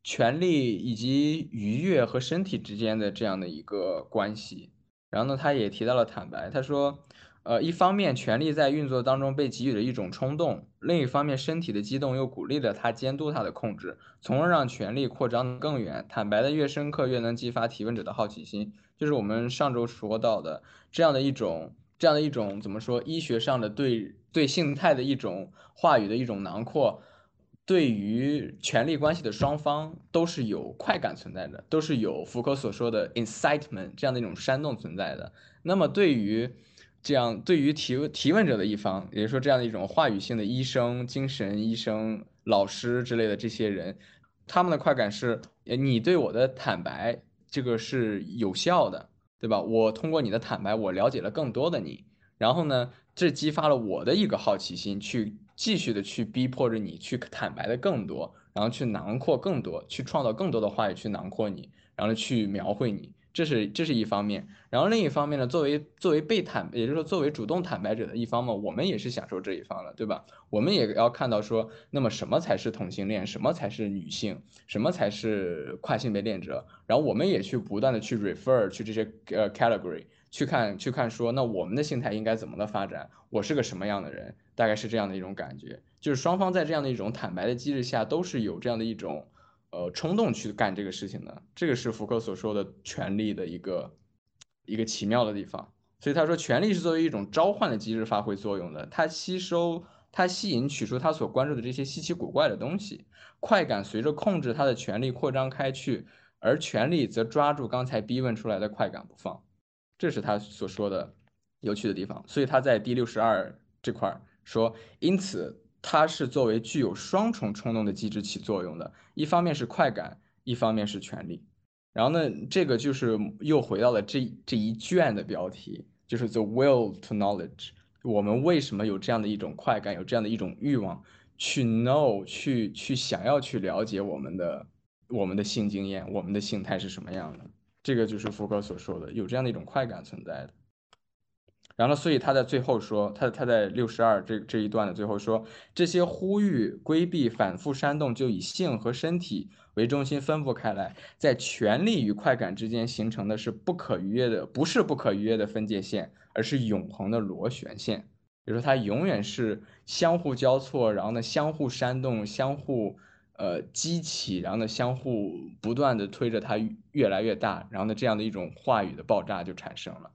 [0.03, 4.71] 权利以及愉悦和身体之间的这样的一个关系。
[5.09, 6.49] 然后呢，他也提到了坦白。
[6.49, 7.05] 他说，
[7.43, 16.05] 呃，一方面权力在运作当中被给予了一种冲动，另一方面身体的激动又鼓励了他监督他的控制，从而让权力扩张更远。
[16.07, 18.71] 坦白的越深刻，越能激发提问者的好奇心。
[18.97, 23.01] 就是我们上周说到的这样的一种，这样的一种怎么说？
[23.03, 27.01] 医学上的对对性态的一种话语的一种囊括。
[27.67, 35.33] 对于权力关系的双方都是有快感存在的，都是有福柯所说的 incitement 这样的一种煽动存在的。
[35.63, 36.53] 那么对于
[37.05, 43.95] 这样对于提问提问者的一方，也就是说这样的一种话语性的医生、精神医生、老师之类的这些人，
[44.47, 49.61] 他们的快感是，你对我的坦白这个是有效的，对吧？
[49.61, 52.05] 我通过你的坦白，我了解了更多的你，
[52.39, 55.37] 然后呢，这激发了我的一个好奇心去。
[55.55, 64.47] 继续的去逼迫着你去坦白的更多，然后去囊括更多，去创造更多的话语去囊括你，然后去描绘你，这是这是一方面。
[64.69, 70.25] 然后另一方面呢，作为作为被坦，也就是说作为主动坦白者的一方嘛，我们也是享受这一方的，对吧？
[70.49, 83.09] 我们也要看到说，那么什么才是同性恋，什么才是女性，什么才是跨性别恋者，然后我们也去不断的去 refer 去这些呃 category 去看去看说，那我们的心态应该怎么的发展？
[83.29, 84.33] 我是个什么样的人？
[84.55, 89.27] 大概是这样的一种感觉，就是双方在这样的一种坦白的机制下，都是有这样的一种，
[89.75, 91.43] 呃，冲动去干这个事情的。
[91.53, 93.97] 这个是福柯所说的权力的一个
[94.65, 95.73] 一个奇妙的地方。
[95.99, 99.83] 所以他说，权力是作为一种召唤的机制发挥作用的，它吸收、
[100.13, 103.05] 它吸引、取出他所关注的这些稀奇古怪的东西，
[103.41, 106.07] 快感随着控制他的权力扩张开去，
[106.39, 109.43] 而权力则抓住刚才逼问出来的快感不放。
[109.97, 111.13] 这是他所说的
[111.59, 112.23] 有趣的地方。
[112.27, 114.21] 所以他在第六十二这块。
[114.45, 121.43] 说，因此它是作为具有双重冲动的机制起作用的，一方面是快感，一方面是权利。
[121.93, 127.69] 然后呢，这个就是又回到了这这一卷的标题，就是 the will to knowledge。
[128.01, 131.03] 我们为什么有这样的一种快感，有这样的一种欲望，
[131.37, 134.65] 去 know，去去想要去了解我们的
[135.07, 137.45] 我们的性经验，我们的性态是什么样的？
[137.83, 140.53] 这个就是福格所说的，有这样的一种快感存在的。
[141.75, 158.07] 然后，所以他在最后说，他他在六十二这这一段的最后说，这些呼吁、规避、反复煽动，就以性和身体为中心分布开来，在权力与快感之间形成的是不可逾越的，不是不可逾越的分界线，而是永恒的螺旋线。
[158.45, 162.97] 比如说，它永远是相互交错，然后呢，相互煽动，相互
[163.37, 166.57] 呃激起，然后呢，相互不断的推着它
[166.91, 170.14] 越来越大，然后呢，这样的一种话语的爆炸就产生了。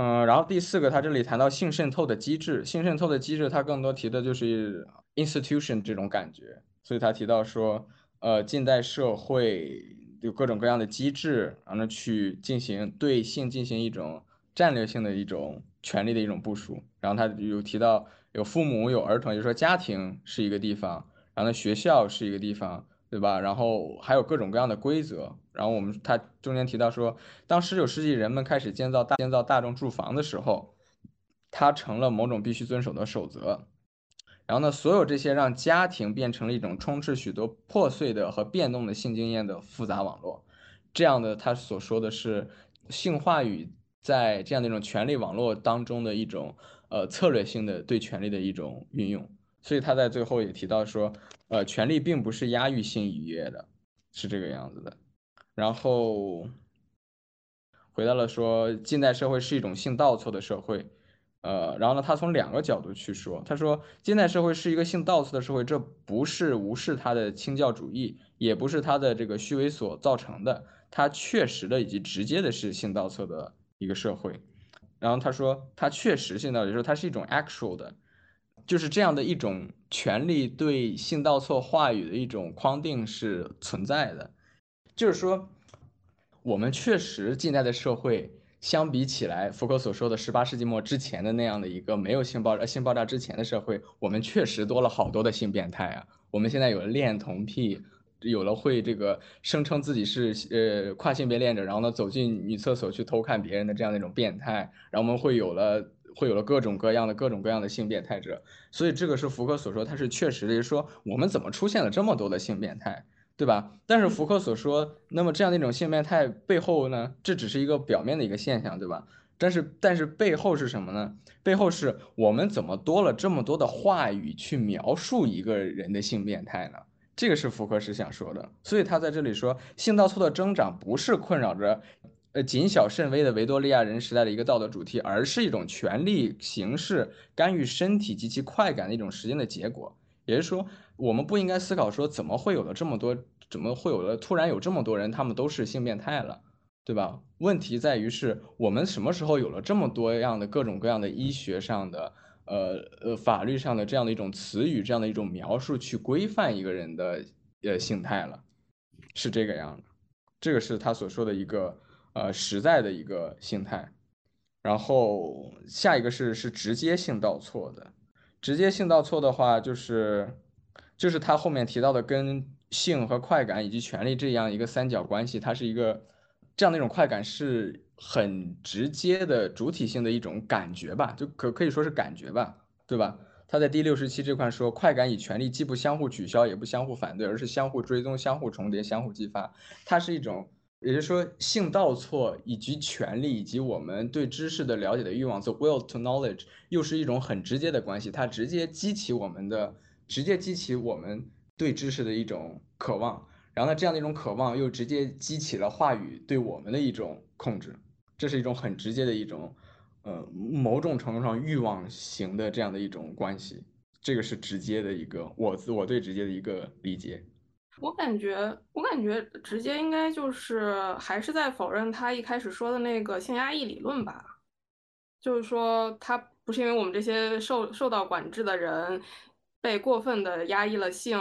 [0.00, 7.88] 嗯，然后第四个，他这里谈到性渗透的机制，性渗透的机制，他更多提的就是 institution 这种感觉，所以他提到说，
[8.20, 14.22] 呃，近代社会有各种各样的机制，然后呢去进行对性进行一种
[14.54, 22.86] 战略性的一种权利的一种部署，然后他有提到有父母有儿童，就说家庭是一个地方，然后呢学校是一个地方。
[23.10, 23.40] 对吧？
[23.40, 25.36] 然后还有各种各样的规则。
[25.52, 27.16] 然后我们他中间提到说，
[27.46, 30.74] 当十九世纪人们开始建造大建造大众住房的时候，
[31.50, 33.66] 它成了某种必须遵守的守则。
[34.46, 40.44] 然后呢，所有这些让家庭变成了一种充斥许多破碎的和变动的性经验的复杂网络。
[40.94, 42.48] 这样的他所说的是
[42.88, 43.70] 性话语
[44.02, 46.56] 在这样的一种权力网络当中的一种
[46.88, 49.28] 呃策略性的对权力的一种运用。
[49.68, 51.12] 所以他在最后也提到说。
[51.50, 53.66] 呃，权力并不是压抑性愉悦的，
[54.12, 54.94] 是这个样子的。
[55.54, 56.46] 然后
[57.92, 60.90] 回到了说，近代社会是一种性倒错的社会。
[61.40, 74.38] 呃，然后呢，他从两个角度去说，他说，近代社会是一个性倒错的社会，这不是无视他的清教主义，也不是他的这个虚伪所造成的，它确实的以及直接的是性倒错的一个社会。
[74.98, 77.94] 然后他说，它确实性倒错，就是它是一种 actual 的。
[78.68, 84.30] 就是这样的一种权利对性倒错话语的一种框定是存在的，
[84.94, 85.48] 就是说，
[86.42, 96.06] 我们确实近代的社会相比起来，福柯所说的十八世纪末之前的那样的一个没有性爆呃性爆炸之前的社会，我们确实多了好多的性变态啊。
[96.30, 97.80] 我们现在有了恋童癖，
[98.20, 105.90] 有了会这个声称自己是呃跨性别恋者，然后呢走进女厕所去偷看别人的这样的一种变态，然后我们会有了。
[106.18, 113.04] 会有了各种各样的各种各样的性变态者，所以这个是福柯所说，他是确实的，说我们怎么出现了这么多的性变态，
[113.36, 113.70] 对吧？
[113.86, 119.06] 但是福柯所说，那么这样的一种性变态背后呢，这只是一个表面的一个现象，对吧？
[119.38, 121.14] 但是但是背后是什么呢？
[121.44, 126.78] 背后是我们怎么多了这么多的话语去描述一个人的性变态呢？
[127.14, 131.80] 这个是福柯是想说的，所以他在这里说，性倒错的增长不是困扰着。
[132.32, 139.96] 呃，谨小慎微的维多利亚人时代的一个道德主题，而是一种权力形式干预身体及其快感的一种实践的结果。
[140.26, 143.16] 也就是说，我们不应该思考说怎么会有了这么多，
[143.50, 146.42] 怎么会有了突然有这么多人，他们都是性变态了，
[146.84, 147.22] 对吧？
[147.38, 152.12] 问题在于是我们什么时候有了这么多样的各种各样的医学上的，
[152.44, 157.24] 呃呃法律上的这样的一种词语，这样的一种描述去规范一个人的
[157.62, 158.44] 呃性态了，
[159.14, 159.84] 是这个样的。
[160.38, 161.80] 这个是他所说的一个。
[162.18, 163.92] 呃，实在的一个心态，
[164.60, 167.92] 然后下一个是是直接性倒错的，
[168.40, 170.36] 直接性倒错的话，就是
[170.96, 176.04] 就是他后面提到的跟性和快感以及权利这样一个三角关系，它是一个
[176.56, 182.56] 这样的一种快感是很直接的主体性的一种感觉吧，就可可以说是感觉吧，
[182.88, 183.16] 对吧？
[183.46, 189.54] 他在第六十七这块说，快感与权利既不相互取消，也不相互反对，而是相互追踪、相互重叠、相互激发，
[189.84, 190.48] 它是一种。
[190.80, 199.74] 也就是说，性倒错以及权利以及我们对知识的了解的欲望，the will to knowledge，又是一种很直接的关系，它直接激起我们的，
[200.06, 207.74] 直接激起我们对知识的一种渴望，然后呢，这样的一种渴望又直接激起了话语对我们的一种控制，
[208.16, 209.56] 这是一种很直接的一种，
[210.02, 213.64] 呃，某种程度上欲望型的这样的一种关系，
[214.00, 217.24] 这个是直接的一个我自我对直接的一个理解。
[217.80, 224.40] 我感觉，我感觉直接应该就是还是在否认他一开始说的那个性压抑理论吧，
[225.20, 229.00] 就是说他不是因为我们这些受受到管制的人
[229.60, 231.18] 被过分的压抑了性，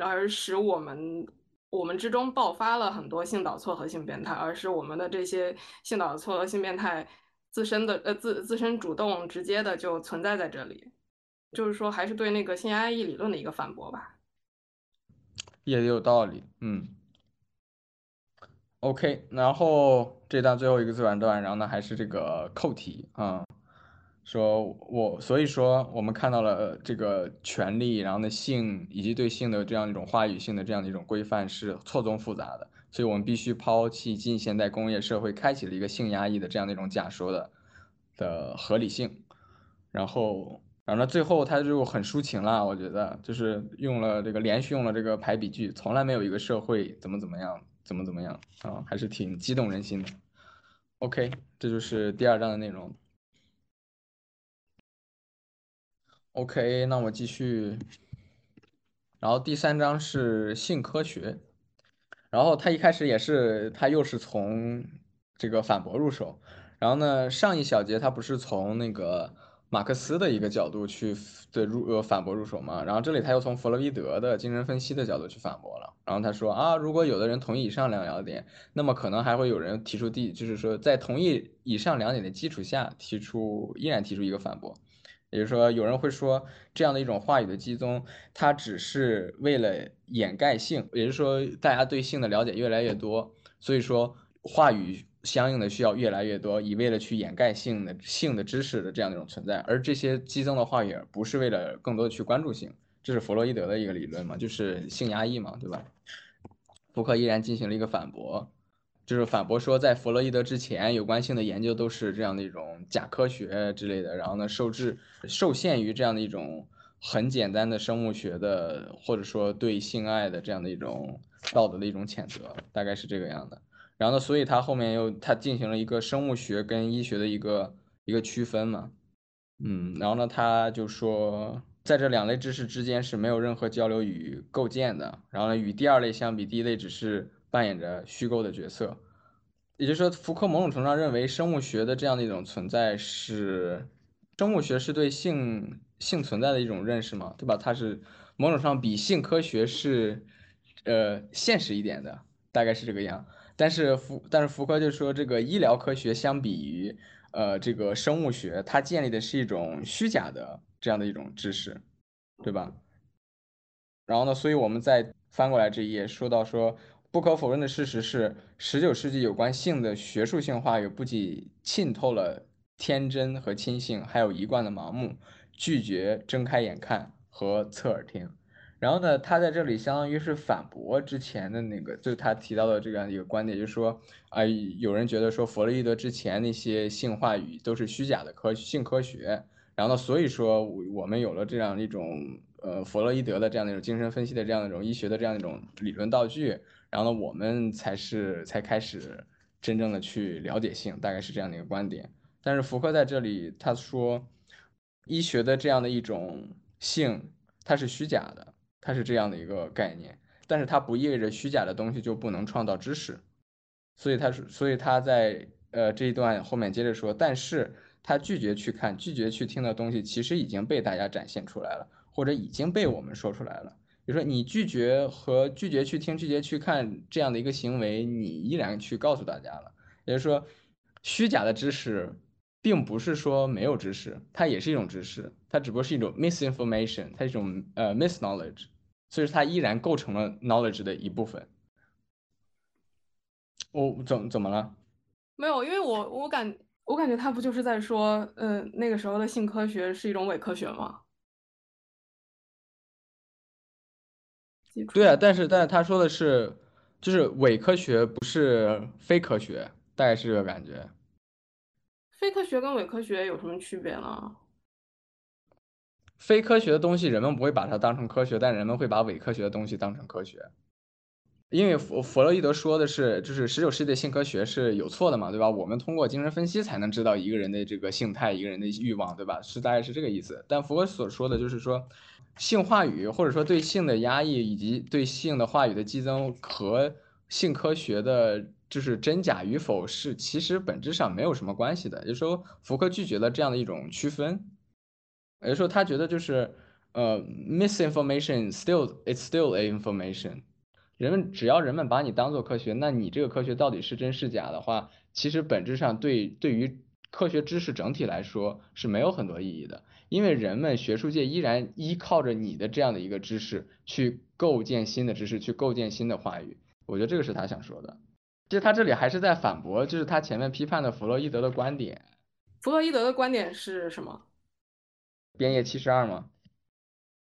[0.00, 1.26] 而使我们
[1.70, 7.06] 我们之中爆发了很多性导错和性变态，而是我们的这些性导错和性变态
[7.50, 10.92] 自身的呃自自身主动直接的就存在在这里，
[11.52, 14.13] 就是说还是对那个性压抑理论的一个反驳吧。
[15.64, 16.88] 也有道理，嗯
[18.80, 23.44] ，OK，然后这段最后一个自然段，然后呢还是这个扣题啊，
[24.24, 37.50] 说我所以说我们看到了这个权利，然后呢性以及对性的这样一种话语性的这样的一种规范是错综复杂的，所以我们必须抛弃近现代工业社会开启了一个性压抑的这样的一种假说的
[38.16, 39.22] 的合理性，
[39.90, 50.10] 然后，然后呢，最后他就很抒情了，我觉得就是用了这个连续用了这个排比句，从来没有一个社会怎么怎么样，怎么怎么样啊，还是挺激动人心的。
[50.98, 52.94] OK，这就是第二章的内容。
[56.32, 57.78] OK，那我继续。
[59.20, 61.38] 然后第三章是性科学，
[62.28, 64.84] 然后他一开始也是他又是从
[65.38, 66.38] 这个反驳入手，
[66.78, 69.34] 然后呢上一小节他不是从那个
[69.74, 71.16] 马克思的一个角度去
[71.50, 84.76] 对入呃反驳入手嘛，然后这里他又从弗洛伊德的精神分析的角度去反驳了，然后他说啊如果有的人同意以上两点，那么可能还会有人提出第就是说在同意以上两点的基础下提出依然提出一个反驳。
[85.30, 99.58] 也就是说，有人会说这样的一种话语的集中，它只是为了掩盖性，也就是说，大家对性的了解越来越多，所以说话语相应的需要越来越多，以为了去掩盖性的性的知识的这样一种存在。
[99.62, 102.72] 而这些激增的话语不是为了更多的去关注性，
[103.02, 105.82] 这是弗洛伊德的一个理论嘛，就是性压抑嘛，对吧？
[106.92, 108.48] 福克依然进行了一个反驳。
[109.06, 114.96] 就是反驳说，在弗洛伊德之前，有关性的研究都是这样的一种假科学之类的，然后呢，受制
[115.28, 116.66] 受限于这样的一种
[117.02, 121.20] 很简单的生物学的，或者说对性爱的这样的一种
[121.52, 123.60] 道德的一种谴责，大概是这个样的。
[123.98, 127.74] 然后呢，所以他后面又他进行了一个生物学跟医学的一个
[128.04, 128.90] 一个区分嘛，
[129.64, 137.30] 嗯，然后呢，他就说，在这两类知识之间是没有任何交流与构建的，然后呢，与第二类相比，第一类只是。
[137.54, 138.96] 扮演着虚构的角色，
[139.76, 143.86] 也就是说，福柯某种程度上认为生物学的这样的一种存在是，
[144.36, 147.56] 生物学是对性性存在的一种认识嘛，对吧？
[147.56, 148.00] 它是
[148.34, 150.26] 某种上比性科学是，
[150.82, 153.24] 呃，现实一点的，大概是这个样。
[153.56, 156.96] 但是福但是福柯就说，这个医疗科学相比于
[157.32, 161.80] 呃这个生物学，它建立的是一种虚假的这样的一种知识，
[162.42, 162.72] 对吧？
[164.06, 166.76] 然后呢，所以我们再翻过来这一页，说到说。
[167.10, 172.44] 不可否认的事实是，十九世纪有关性的学术性话语不仅浸透了
[172.76, 175.14] 天真和亲性，还有一贯的盲目，
[175.52, 178.28] 拒绝睁开眼看和侧耳听。
[178.78, 189.42] 然后呢，他在这里相当于是反驳之前的那个，就是他提到的这样一个观点，就是说，啊，有人觉得说弗洛伊德之前那些性话语都是虚假的科性科学，
[189.74, 196.58] 然后呢，所以说我们有了这样一种呃弗洛伊德的这样的一种精神分析的这样的一种医学的这样一种理论道具。
[196.90, 199.24] 然后呢，我们才是才开始
[199.60, 202.08] 真正的去了解性，大概是这样的一个观点。
[202.40, 204.24] 但是福柯在这里他说，
[205.06, 207.32] 医学的这样的一种性，
[207.64, 208.53] 它是虚假的，
[208.84, 210.18] 它是这样的一个概念。
[210.46, 213.18] 但是它不意味着虚假的东西就不能创造知识。
[213.96, 217.72] 所以他是，所以他在呃这一段后面接着说，但是
[218.02, 223.76] 他拒绝去看、拒绝去听的东西，其实已经被大家展现出来了，或者已经被我们说出来了。
[224.04, 229.72] 比如说，你拒绝和拒绝去听、拒绝去看这样的一个行为，你依然去告诉大家了。
[230.04, 230.44] 也就是说，
[231.02, 232.12] 虚假的知识，
[232.60, 238.66] 并不是说没有知识，它也是一种知识，它只不过是一种 misinformation，它是一种呃 misknowledge，
[239.14, 241.46] 所以说它依然构成了 knowledge 的一部分。
[243.70, 244.74] 我怎怎么了？
[245.36, 251.02] 没有，因为我我感我感觉他不就是在说，呃，那个时候的性科学是一种伪科学吗？
[254.92, 256.52] 对啊，但是但是他说的是，
[257.00, 260.90] 就是伪科学不是非科学，大概是这个感觉。
[262.10, 264.36] 非科学跟伪科学有什么区别呢？
[266.18, 270.38] 非科学的东西人们不会把它当成科学，但人们会把伪科学的东西当成科学。
[271.50, 275.48] 因为弗弗洛伊德说的是，就是十九世纪的性科学是有错的嘛，对吧？
[275.50, 279.40] 我们通过精神分析才能知道一个人的这个性态，一个人的欲望，对吧？
[279.42, 280.44] 是大概是这个意思。
[280.48, 281.86] 但福柯所说的就是说。
[282.36, 286.92] 性话语，或者说对性的压抑，以及对性的话语的激增，和
[287.28, 292.00] 性科学的，就是真假与否，是其实本质上没有什么关系的。
[292.00, 294.44] 也就是说，福柯拒绝了这样的一种区分，
[295.44, 296.54] 也就是说，他觉得就是，
[296.92, 300.42] 呃，misinformation still it's still a information。
[300.96, 306.78] 人们只要人们把你当做科学，那你这个科学到底是真是假的话，其实本质上对对于
[307.10, 309.82] 科学知识整体来说是没有很多意义的。
[310.08, 316.56] 因为人们学术界依然依靠着你的这样的一个知识去构建新的知识，去构建新的话语。
[316.86, 317.98] 我觉得这个是他想说的。
[318.48, 322.02] 其实他这里还是在反驳，就是他前面批判的弗洛伊德的观点。
[322.60, 324.22] 弗洛伊德的观点是什么？
[325.36, 326.30] 边页七十二吗？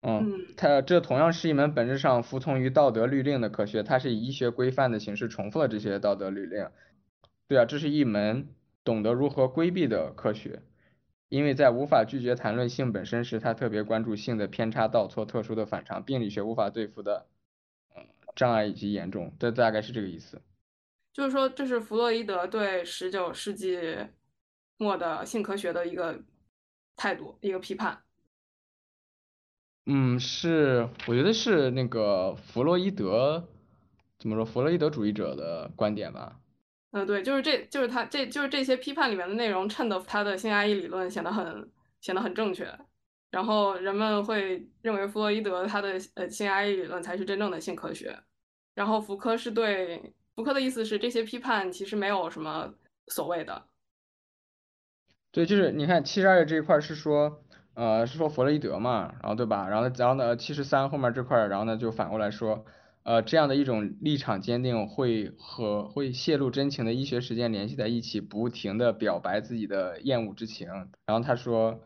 [0.01, 6.68] 嗯，它这同样是一门本质上服从于道德律令的科学，它是以医学规范的形式重复了这些道德律令。
[7.47, 8.47] 对啊，这是一门
[8.84, 10.62] 懂得如何规避的科学。
[11.30, 17.26] 因为在无法拒绝谈论性本身时，他特别关注性的偏差、倒错、特殊的反常、病理学无法对付的
[17.95, 18.03] 呃
[18.36, 20.41] 障碍以及严重，这大概是这个意思。
[21.14, 23.80] 就是说，这是弗洛伊德对十九世纪
[24.76, 26.22] 末的性科学的一个
[26.96, 28.02] 态度，一个批判。
[29.86, 33.48] 嗯，是，我觉得是那个弗洛伊德
[34.20, 36.39] 怎么说，弗洛伊德主义者的观点吧。
[36.92, 42.78] 嗯，对，就是这就是他这就是这些批判里面的内容，衬得他的性压抑理论显得很显得很正确，
[43.32, 48.20] 然后人们会认为弗洛伊德他的呃性压抑理论才是真正的性科学，
[48.76, 52.74] 然后福柯是对福柯的意思是这些批判其实没有什么
[53.08, 53.66] 所谓的。
[55.32, 57.41] 对，就是你看七十二页这一块是说。
[57.73, 59.69] 呃，是说弗洛伊德嘛，然后对吧？
[59.69, 62.65] 然后呢，然后呢，七十三后面这块，然后呢就反过来说，
[63.03, 70.67] 呃，这样的一种立场坚定会和会泄露真情的医学实践联系在一起，不停的表白自己的厌恶之情。
[71.05, 71.79] 然后他说，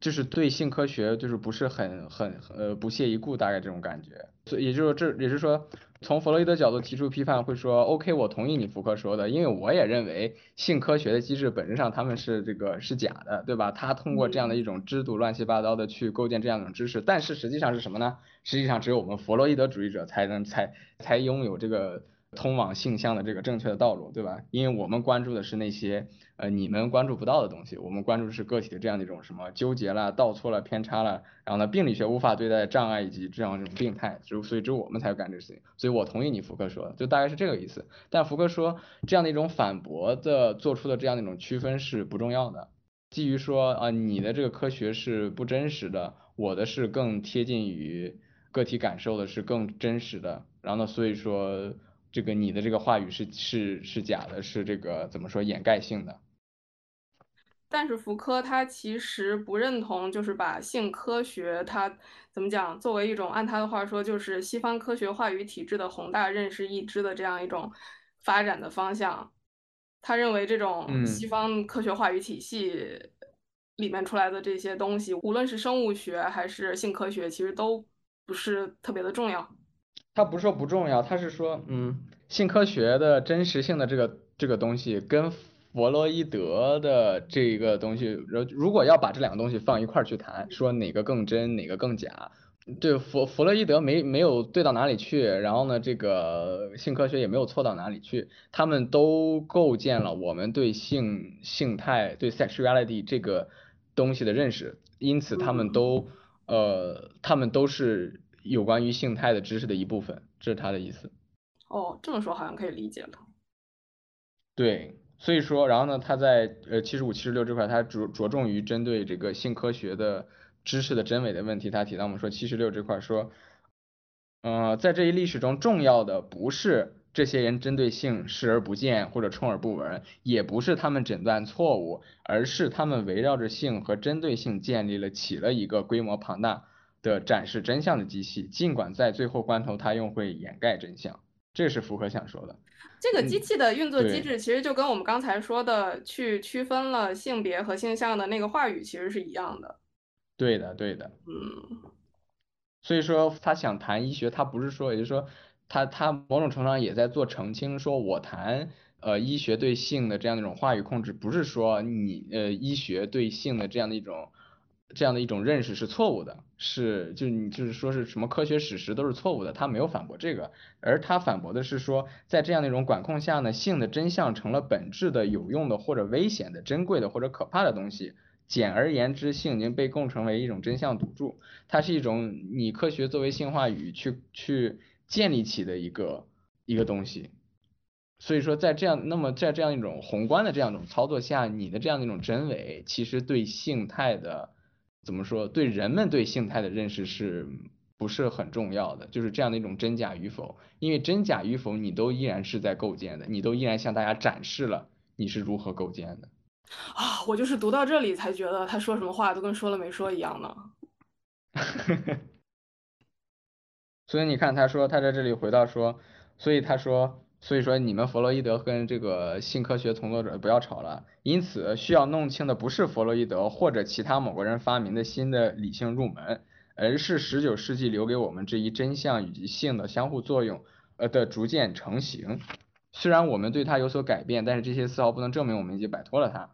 [0.00, 4.10] 就是对性科学就是不是很很呃不屑一顾，大概这种感觉。
[4.46, 5.68] 所以也就是，这也是说。
[6.02, 13.70] 从弗洛伊德角度提出批判，会说 OK，我同意你福柯说的，因为我也认为性科学的机制本质上他们是这个是假的，对吧？
[13.70, 18.16] 他通过这样的一种制度乱七八糟的去构建这样一种知识，但是实际上是什么呢？
[18.44, 22.02] 实际上只有我们弗洛伊德主义者才能才才拥有这个。
[22.36, 24.38] 通往性向的这个正确的道路，对吧？
[24.52, 26.06] 因为我们关注的是那些
[26.40, 35.60] 呃你们关注不到的东西，我们关注的是个体的这样的一种什么纠结啦、倒错了、偏差了，然后呢，病理学无法对待障碍以及这样一种病态，就所以只有我们才要干这事情。
[35.76, 37.86] 所以我同意你福柯说的，就大概是这个意思。
[38.08, 42.68] 但福柯说这样的一种反驳的做出的这样的一种区分是不重要的，
[43.10, 48.18] 基于说啊你的这个科学是不真实的，我的是更贴近于
[48.50, 50.46] 个体感受的，是更真实的。
[50.62, 51.74] 然后呢，所以说。
[52.12, 56.18] 这个你的这个话语是是是假的，是这个怎么说掩盖性的？
[57.70, 61.88] 但是福柯他其实不认同，就是把性科学他
[62.32, 67.72] 怎么讲作为一种按他的话说，就是西方科学话语体制的宏大认识一支的这样一种
[68.22, 69.32] 发展的方向。
[70.02, 72.98] 他认为这种西方科学话语体系
[73.76, 77.86] 里面出来的这些东西，无论是生物学还是性科学，其实都
[78.26, 79.48] 不是特别的重要。
[80.12, 81.96] 他不是说不重要，他是说，嗯，
[82.28, 85.30] 性科学的真实性的这个这个东西，跟
[85.72, 92.32] 弗洛伊德的这个东西，如如果要把这两个东西放一块儿去谈，说哪个更真，哪个更假，
[92.80, 103.48] 对弗弗洛伊德没没有对到哪里去，然后呢，这个性科学也没有错到哪里去，他们都构建了我们对性性态对 sexuality 这个
[103.94, 106.08] 东西的认识，因此他们都
[106.46, 108.20] 呃，他们都是。
[108.42, 111.12] 有关于性态的知识的一部分，这是他的意思。
[111.68, 113.10] 哦，这么说好像可以理解了。
[114.56, 120.26] 对，所以说，然后呢，他在呃七十五、七十六这块，他着着重于针对这个性科学的
[120.64, 121.70] 知识的真伪的问题。
[121.70, 123.30] 他提到我们说七十六这块说，
[124.42, 136.64] 呃，在这一历史中，重要的不是这些人针对性视而不见或者充耳不闻，也不是他们诊断错误，而是他们围绕着性和针对性建立了起了一个规模庞大。
[137.02, 141.18] 的展示真相的机器，尽管在最后关头，它又会掩盖真相，
[141.52, 142.56] 这是符合想说的。
[143.00, 149.80] 这个机器的运作机制，其实就跟我们刚才说的去区分了性别和性向的那个话语，其实是一样的。
[150.36, 151.10] 对的，对的。
[151.26, 151.80] 嗯。
[152.82, 155.26] 所以说，他想谈医学，他不是说，也就是说，
[155.68, 158.70] 他他某种程度上也在做澄清，说我谈
[159.00, 164.30] 呃医学对性的这样的一种话语控制，不是说你呃医学对性的这样的一种。
[164.94, 178.14] 这样的一种认识是错误的，是就你就是说是什么科学史实都是错误的，他没有反驳这个，而他反驳的是说，在这样的一种管控下呢，性的真相成了本质的有用的或者危险的、珍贵的或者可怕的东西。
[178.48, 181.38] 简而言之，性已经被共成为一种真相赌注，
[181.68, 186.26] 它是一种你科学作为性话语去去建立起的一个
[186.64, 187.30] 一个东西。
[188.18, 194.50] 所以说，在这样那么在这样一种宏观的这样一种操作下，你的这样的一种真伪，其实对性态的。
[195.02, 195.48] 怎么说？
[195.48, 197.48] 对人们对性态的认识是
[197.96, 199.06] 不是很重要的？
[199.06, 206.28] 就是这样的一种真假与否，因为真假与否你都依然是在构建的，你都依然向大家展示了你是如何构建的。
[206.94, 210.56] 啊，我就是读到这里才觉得他说什么话都跟说了没说一样呢。
[214.06, 215.98] 所以你看，他说他在这里回到说，
[216.38, 217.24] 所以他说。
[217.40, 221.04] 所以说，你们弗洛伊德跟这个性科学从作者不要吵了。
[221.22, 226.42] 因此，需要弄清的不是弗洛伊德或者其他某个人发明的新的理性入门，
[226.74, 230.62] 而是十九世纪留给我们这一真相以及性的相互作用
[230.96, 232.40] 呃的逐渐成型。
[232.92, 236.50] 虽然我们对它有所改变，但是这些丝毫不能证明我们已经摆脱了它。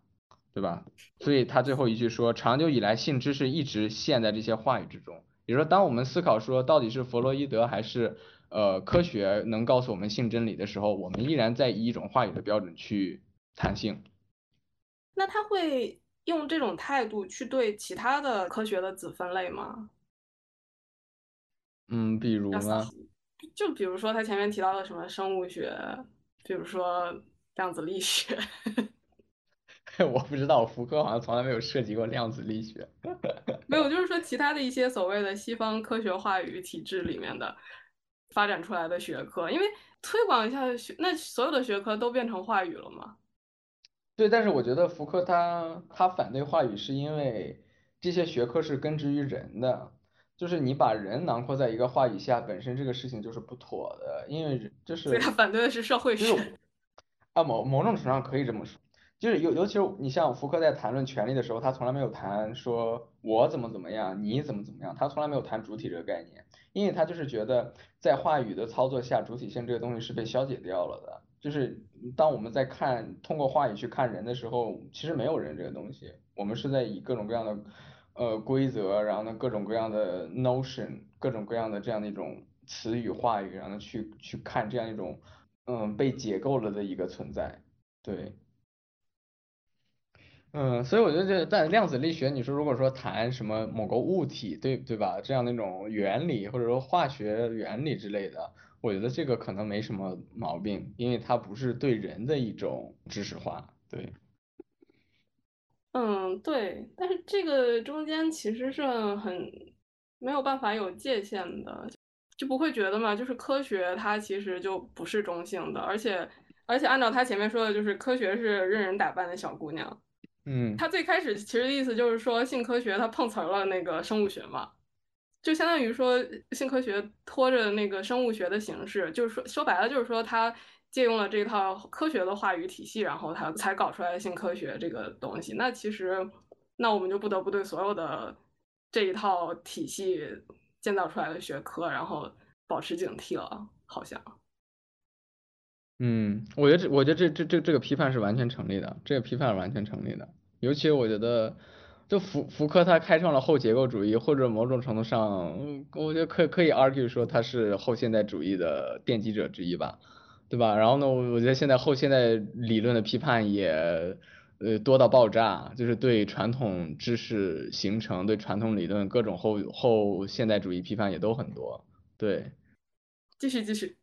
[0.54, 0.86] 对吧？
[1.20, 5.16] 所以他最后一句说，长久以来性知识一直陷在这些话语之中。
[5.44, 8.16] 也就是说，当我们思考说到底是弗洛伊德还是
[8.48, 13.22] 呃科学能告诉我们性真理的时候，我们依然在以一种话语的标准去
[13.54, 14.02] 谈性。
[15.14, 19.90] 那他会用这种态度去对其他的科学的子分类吗？
[21.88, 22.86] 嗯，比如呢？
[23.54, 25.72] 就比如说他前面提到的什么生物学，
[26.44, 27.22] 比如说
[27.54, 28.36] 量子力学。
[29.98, 32.86] 我不知道，福柯好像从来没有涉及过量子力学。
[33.66, 37.56] 没有， 就是说其他的一些所谓的西方科学话语体制里面的
[38.30, 39.66] 发展出来的学科，因为
[40.02, 43.16] 推广一下学，那所有的学科都变成话语了吗？
[44.16, 47.64] 对，但是我觉得福柯他他反对话语，是因为
[48.00, 49.92] 这些学科是根植于人的，
[50.36, 55.10] 就是你把人囊括在一个话语下，本身这个事情就是不妥的，因为就是。
[55.10, 56.56] 所以他反对的是社会 学。
[57.34, 58.80] 啊，某某种程度上可以这么说。
[59.18, 66.42] 就是尤尤其是你像福柯在谈论权利的时候，他从来没有谈说我怎么怎么样，你怎么怎么样，他从来没有谈主体这个概念，
[66.76, 71.22] 因为他就是觉得在话语的操作下，主体性这个东西是被消解掉了的。
[71.40, 71.82] 就是
[72.14, 77.58] 当我们在看通过话语去看人的时候，其实没有人这个东西，我们是在以各种各样的
[78.12, 85.18] 呃规则，然后呢各种各样的 notion，各种各样的这样的一种词语话语，然后去去看这样一种
[85.64, 87.62] 嗯被解构了的一个存在，
[88.02, 88.36] 对。
[90.58, 95.20] 嗯，所以我觉得这在量子力学，你说如果说谈什么某个物体，对对吧？
[95.22, 104.10] 这样那种原理或者说化学原理之类的，我觉得这个可能没什么毛病，因为它不是对人的一种知识化，对。
[105.92, 108.82] 嗯，对，但是这个中间其实是
[109.16, 109.50] 很
[110.18, 111.86] 没有办法有界限的，
[112.38, 116.26] 就不会觉得嘛，就是科学它其实就不是中性的，而且
[116.64, 120.00] 而且按照他前面说的，就是科学是任人打扮的小姑娘。
[120.46, 124.70] 嗯，他最开始其实意思就是说性科学它碰瓷儿了那个生物学嘛，
[125.42, 126.18] 就相当于说
[126.52, 130.54] 性科学拖着那个生物学的形式，就是说说白了就是说他
[130.90, 135.52] 借用了这套科学的话语体系，然后他才搞出来性科学这个东西。
[135.54, 136.26] 那其实
[136.76, 138.34] 那我们就不得不对所有的
[138.92, 140.26] 这一套体系
[140.80, 142.30] 建造出来的学科，然后
[142.66, 144.22] 保持警惕了，好像。
[145.98, 150.28] 嗯，我觉得这，我觉得这这这这个批判是完全成立的，这个批判是完全成立的。
[150.60, 151.56] 尤其我觉得，
[152.08, 159.98] 就福福柯他开创了后结构主义，或者某种程度上，我觉得可可以 argue 说他是后现代主义的奠基者之一吧，
[160.50, 160.76] 对吧？
[160.76, 164.18] 然后呢，我我觉得现在后现代理论的批判也
[164.58, 171.84] 呃多到爆炸，就是对传统知识形成、对传统理论各种后后现代主义批判也都很多。
[172.18, 172.52] 对，
[173.38, 173.96] 继续继续。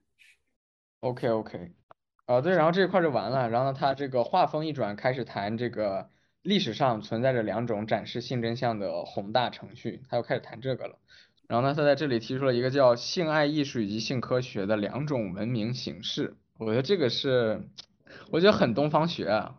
[1.01, 1.71] OK OK。
[2.25, 6.09] 啊对，然后这一块就完了，然后呢，他这个话锋一转，开始谈这个
[6.41, 10.99] 历史上存在着两种展示性真相的宏大程序，他又开始谈这个了。
[11.47, 17.67] 然后呢，他在这里提出了一个叫性爱艺术以及性科学的两种文明形式，我觉得这个是，
[18.31, 19.55] 我觉得很东方学啊。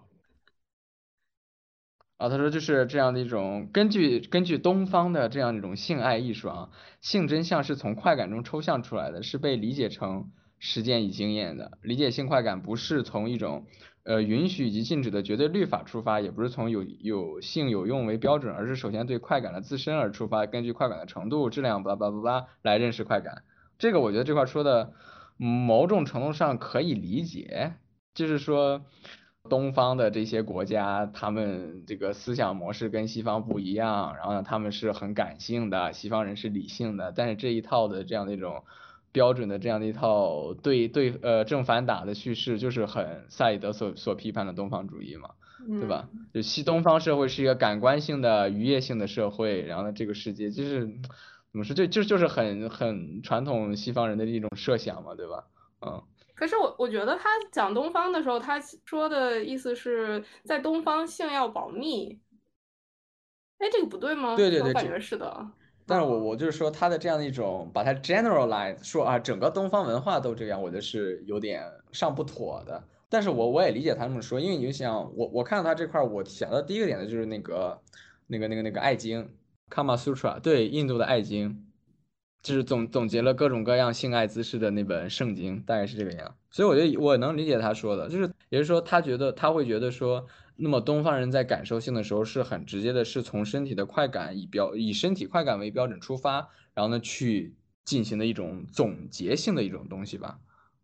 [2.17, 6.71] 啊，他说就是这样的一种根据根据东方的这样一种性爱艺术啊，
[7.03, 10.33] 性真相是从快感中抽象出来的，是被理解成。
[10.67, 13.67] 实践与经验的理解性快感不是从一种
[14.03, 23.43] 呃允许以及禁止的绝对律法出发，也不是从有有性有用为标准，而是首先对快感的自身而出发，根据快感的程度、质量巴拉巴拉巴拉来认识快感。
[23.77, 24.95] 这个我觉得这块说的
[25.37, 27.75] 某种程度上可以理解，
[28.15, 28.87] 就是说
[29.51, 38.65] 东方的这些国家，他们这个思想模式跟西方不一样，然后呢他们是很感性的，西方人是理性的，但是这一套的这样的一种。
[39.15, 45.31] 标准的这样的一套对对呃正反打的叙事，就是很萨义德所所批判的东方主义嘛，
[45.81, 46.09] 对吧？
[46.35, 50.81] 就西东方社会是一个感官性的愉悦性的社会，然后呢这个世界就是
[51.53, 55.45] 怎么说，就就就是很很传统西方人的一种设想嘛，对吧？
[55.81, 56.03] 嗯。
[56.35, 62.19] 可是我我觉得他讲东方的时候，他说的意思是在东方性要保密，
[63.59, 64.35] 哎，这个不对吗？
[64.35, 65.49] 对对对，我感觉是的。
[65.87, 71.63] 但是我我就是说他的这样的一种把它 generalize 说啊整个东方文化都这样，我觉得是有点
[71.93, 72.83] 上不妥的。
[73.09, 77.79] 但是我我也理解他这么说，因为你就想我我看到他这块，我想到第一个点的就是那个
[78.27, 79.29] 那个那个那个爱经
[79.71, 81.67] Kama Sutra，对印度的爱经，
[82.43, 86.35] 就是总总结了各种各样性爱姿势的那本圣经，大概是这个样。
[86.51, 90.27] 所以我觉得我能理解他说的，就是也就是说他觉得他会觉得说。
[90.57, 100.39] 那么东方人在感受性的时候是很直接的，是从身体的快感以标以身体快感为标准出发，然后呢去进行的一种总结性的一种东西吧，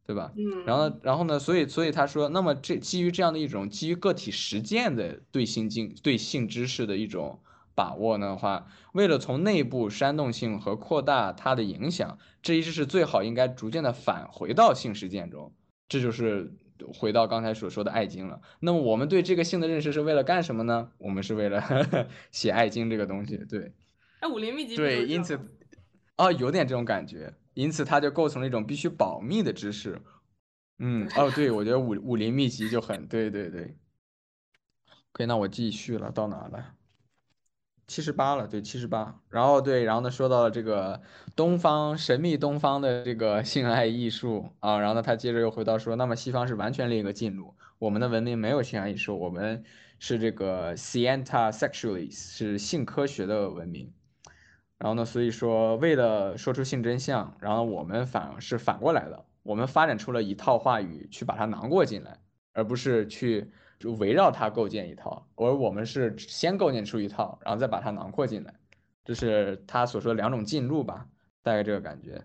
[0.06, 0.32] 对吧？
[0.36, 7.40] 嗯，然后然后呢，所以所以他说，那么这基于这样的一种基于个体实践的对性经对性知识的一种
[7.74, 15.54] 把握的话，为了从内部煽动性和扩大它的影响，这一知识最好应该逐渐的返回到性实践中，
[15.88, 16.52] 这就是
[16.94, 18.40] 回到刚才所说的爱经了。
[18.60, 20.90] 那么我们对这个性的认识是为了干什么呢？
[20.98, 21.62] 我们是为了
[22.30, 23.72] 写爱经这个东西，对。
[24.20, 25.40] 哎，武林秘籍对，因此，
[26.16, 30.00] 哦，有点这种感觉，因此它就构成了一种必须保密的知识。
[30.78, 33.76] 嗯，哦，对，我觉得武武林秘籍就很对，对，对。
[35.12, 36.74] OK，，那我继续了，到哪了？
[37.90, 39.20] 七十八了，对，七十八。
[39.30, 41.00] 然后对，然后呢，说到了这个
[41.34, 49.64] 东方神秘东方的这个性爱艺术啊，然后呢，他接着又回到说，那么西方是完全另一个进路，我们的文明没有性爱艺术，我们
[49.98, 53.92] 是这个 scienta sexualis，是性科学的文明。
[54.78, 62.20] 然后呢，所以说为了说出性真相，然后我们反是反过来的，我们发展出了一套话语去把它囊括进来，
[62.52, 63.50] 而不是去
[63.80, 68.54] 就围绕它构建一套，而我们是先构建出一套，然后再把它囊括进来，
[69.04, 71.08] 这是他所说的两种进入吧，
[71.42, 72.22] 大概这个感觉，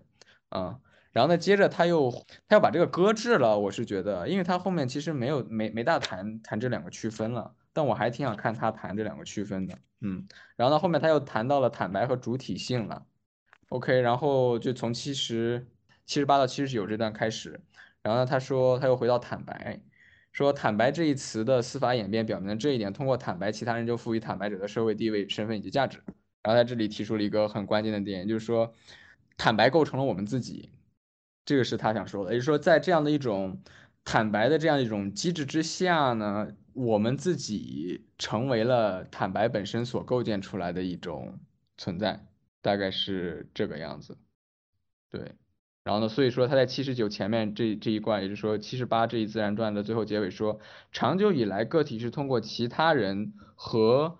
[0.50, 0.78] 啊，
[1.10, 2.12] 然后呢，接着他又
[2.46, 7.54] 他要把这个搁置了，我是觉得，因为他后面其实没有没没大谈谈这两个区分了。
[7.72, 10.26] 但我还挺想看他谈这两个区分的，嗯，
[10.56, 13.04] 然后呢，后面他又谈到了坦白和主体性了
[13.68, 15.66] ，OK，然后就从七十
[16.06, 17.60] 七十八到七十九这段开始，
[18.00, 19.82] 然后呢，他说他又回到坦白，
[20.36, 26.02] 说坦白这一词的司法演变表明了这一点，通过坦白，其他人就赋予坦白者的社会地位、身份以及价值，
[26.42, 28.74] 然后在这里提出了一个很关键的点，就是说
[29.38, 30.68] 坦白构成了我们自己，
[31.46, 33.62] 这个是他想说的，也就是说在这样的一种
[34.04, 36.48] 坦白的这样一种机制之下呢。
[36.74, 41.38] 我们自己成为了坦白本身所构建出来的一种
[41.78, 42.26] 存在，
[42.60, 44.18] 大概是这个样子。
[45.08, 45.32] 对，
[45.86, 50.58] 然后呢，所以说他在七十九前面这这一段，也就是说七十八这一自然段的最后结尾说，
[50.90, 54.18] 长久以来个体是通过其他人和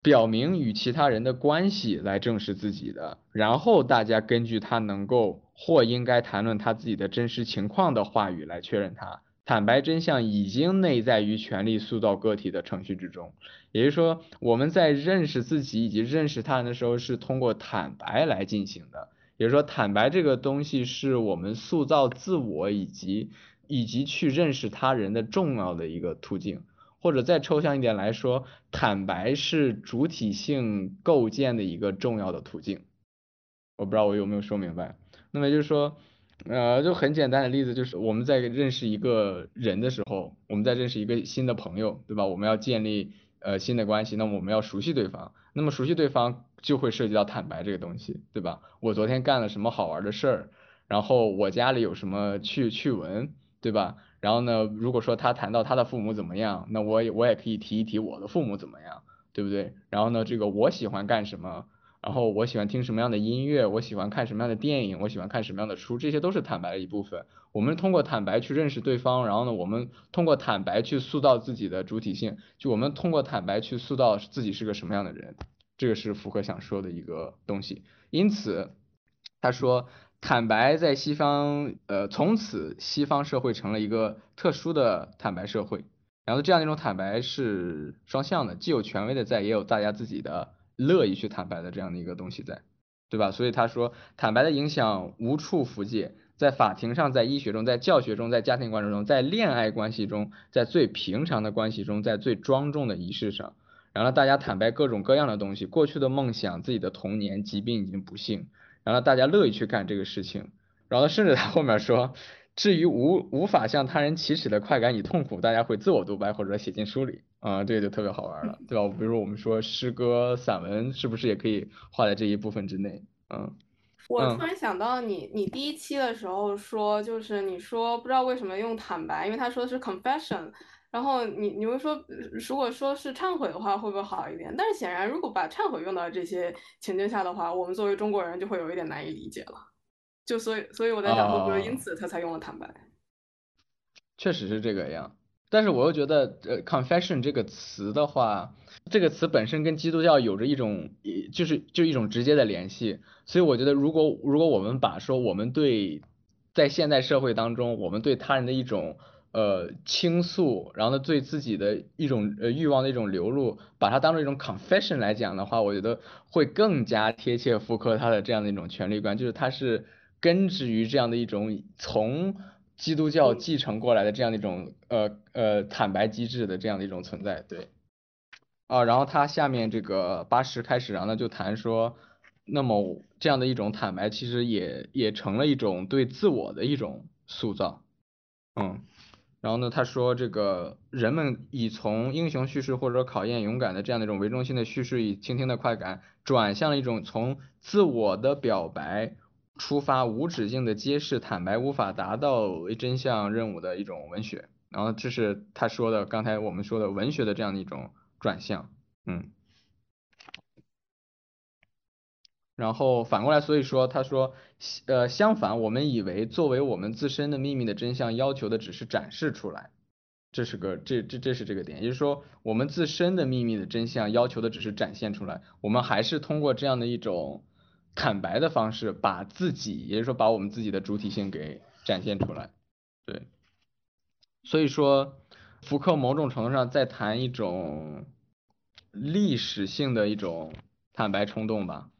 [0.00, 9.20] 表明与其他人的关系来证实自己的，然后大家根据他能够或应该谈论他自己的真实情况的话语来确认他。
[9.44, 13.34] 坦白真相已经内在于权力塑造个体的程序之中，
[13.72, 19.10] 也就是说，我们在认识自己以及认识他人的时候，是通过坦白来进行的。
[19.36, 23.30] 也就说，坦白这个东西是我们塑造自我以及
[23.66, 26.62] 以及去认识他人的重要的一个途径。
[27.00, 32.80] 或者再抽象一点来说，坦白是主体性构建的一个重要的途径。
[33.76, 34.96] 我不知道我有没有说明白。
[35.30, 35.96] 那么就是说。
[36.46, 42.26] 呃，就很简单的例子，就是我们在认识一个人的时候，我们在认识一个新的朋友，对吧？
[42.26, 48.60] 我们要建立呃新的关系，那么我们要熟悉对方，那么熟悉对方就会涉及到坦白这个东西，对吧？
[48.80, 50.50] 我昨天干了什么好玩的事儿，
[50.88, 53.96] 然后我家里有什么趣趣闻，对吧？
[54.20, 59.02] 然后呢，如果说他谈到他的父母怎么样，那我也我也可以提一提我的父母怎么样，
[59.34, 59.74] 对不对？
[59.90, 61.66] 然后呢，这个我喜欢干什么？
[62.00, 67.24] 然后我喜欢听什么样的音乐，我喜欢看什么样的电影，我喜欢看什么样的书，这些都是坦白的一部分。
[67.52, 75.36] 我们通过坦白去认识对方，然后呢，我们通过坦白去塑造自己的主体性，就我们通过坦白去塑造自己是个什么样的人，
[75.76, 77.82] 这个是符合想说的一个东西。
[78.10, 78.72] 因此，
[79.40, 79.88] 他说
[80.20, 85.84] 坦白在西方，呃，从此西方社会成了一个特殊的坦白社会。
[86.24, 90.54] 然后这样一种坦白是双向的，既有权威的在，也有大家自己的。
[90.76, 92.62] 乐意去坦白的这样的一个东西在，
[93.08, 93.30] 对吧？
[93.30, 103.54] 所以他说，坦白的影响无处不界，在法庭上，在医学中，在教学中，在家庭关系中，在恋爱关系中，在最平常的关系中，在最庄重的仪式上，
[103.94, 108.48] 然后大家坦白各种各样的东西，过去的梦想、自己的童年、疾病以及不幸，
[108.82, 110.50] 然后大家乐意去干这个事情，
[110.88, 112.12] 然后甚至他后面说。
[112.56, 118.86] 至于无无法向他人启齿的快感与痛苦，大家会自我独白或者写进书里啊，这个就特别好玩了，对吧？
[118.96, 123.02] 比如说我们说诗歌、散文，是不是也可以画在这一部分之内？
[123.30, 123.52] 嗯，
[124.08, 130.52] 我突然想到你，你第一期的时候说，就是你说不知道为什么用坦白，因为他说的是 confession，
[130.94, 132.04] 然后你你会说，
[132.48, 134.54] 如果说是忏悔的话，会不会好一点？
[134.56, 139.54] 但是显然，如果把忏悔用到这些情境下的话，我们作为中国人就会有一点难以理解了。
[140.24, 142.72] 就所以，所以我在想，会不会因此他才用了坦白？
[144.16, 145.16] 确实是这个样，
[145.50, 148.54] 但是我又觉得，呃，confession 这个词的话，
[148.88, 150.90] 这个词本身跟基督教有着一种，
[151.32, 156.02] 就是就一种直接的联系，所以我觉得，如果如果我们把说我们对
[156.54, 158.96] 在现代社会当中，我们对他人的一种
[159.34, 169.84] 呃倾诉，然后呢对自己的一种呃欲望的一种流露，把它当做一种 confession 来讲的话，我觉得会更加贴切复刻他的这样的一种权利观，就是他是。
[170.20, 172.36] 根植于这样的一种从
[172.78, 177.68] 基督教继承过来的这样的一种呃呃坦白机制的这样的一种存在，对。
[178.66, 181.98] 啊，然后他下面这个八十开始，然后呢就谈说，
[182.46, 187.82] 那么这样的一种坦白其实也也成了一种对自我的一种塑造，
[188.56, 188.80] 嗯。
[189.44, 199.16] 然后呢，他说这个人们以从英雄叙事或者考验勇敢的这样的一种为中心的叙事，以倾听的快感，转向了一种从自我的表白
[199.58, 204.48] 出发，无止境的揭示坦白无法达到为真相任务的一种文学。
[204.70, 207.90] 然后这是他说的，刚才我们说的文学的这样的一种
[208.20, 208.70] 转向，
[209.04, 209.30] 嗯。
[212.56, 214.32] 然后反过来，所以说他说，
[214.86, 219.70] 呃，相反，我们以为作为我们自身的秘密的真相，要求的只是展示出来，
[220.32, 227.44] 这是个这这这是这个点，也就是说，我们自身的秘密的真相要求的只是展现出来，我们还是通过这样的一种
[227.94, 232.50] 坦白的方式，把自己，也就是说，把我们自己的主体性给展现出来，
[233.06, 233.22] 对，
[234.42, 235.16] 所以说，
[235.62, 238.06] 福克某种程度上在谈一种
[238.92, 240.52] 历史性的一种
[240.92, 241.90] 坦白冲动吧。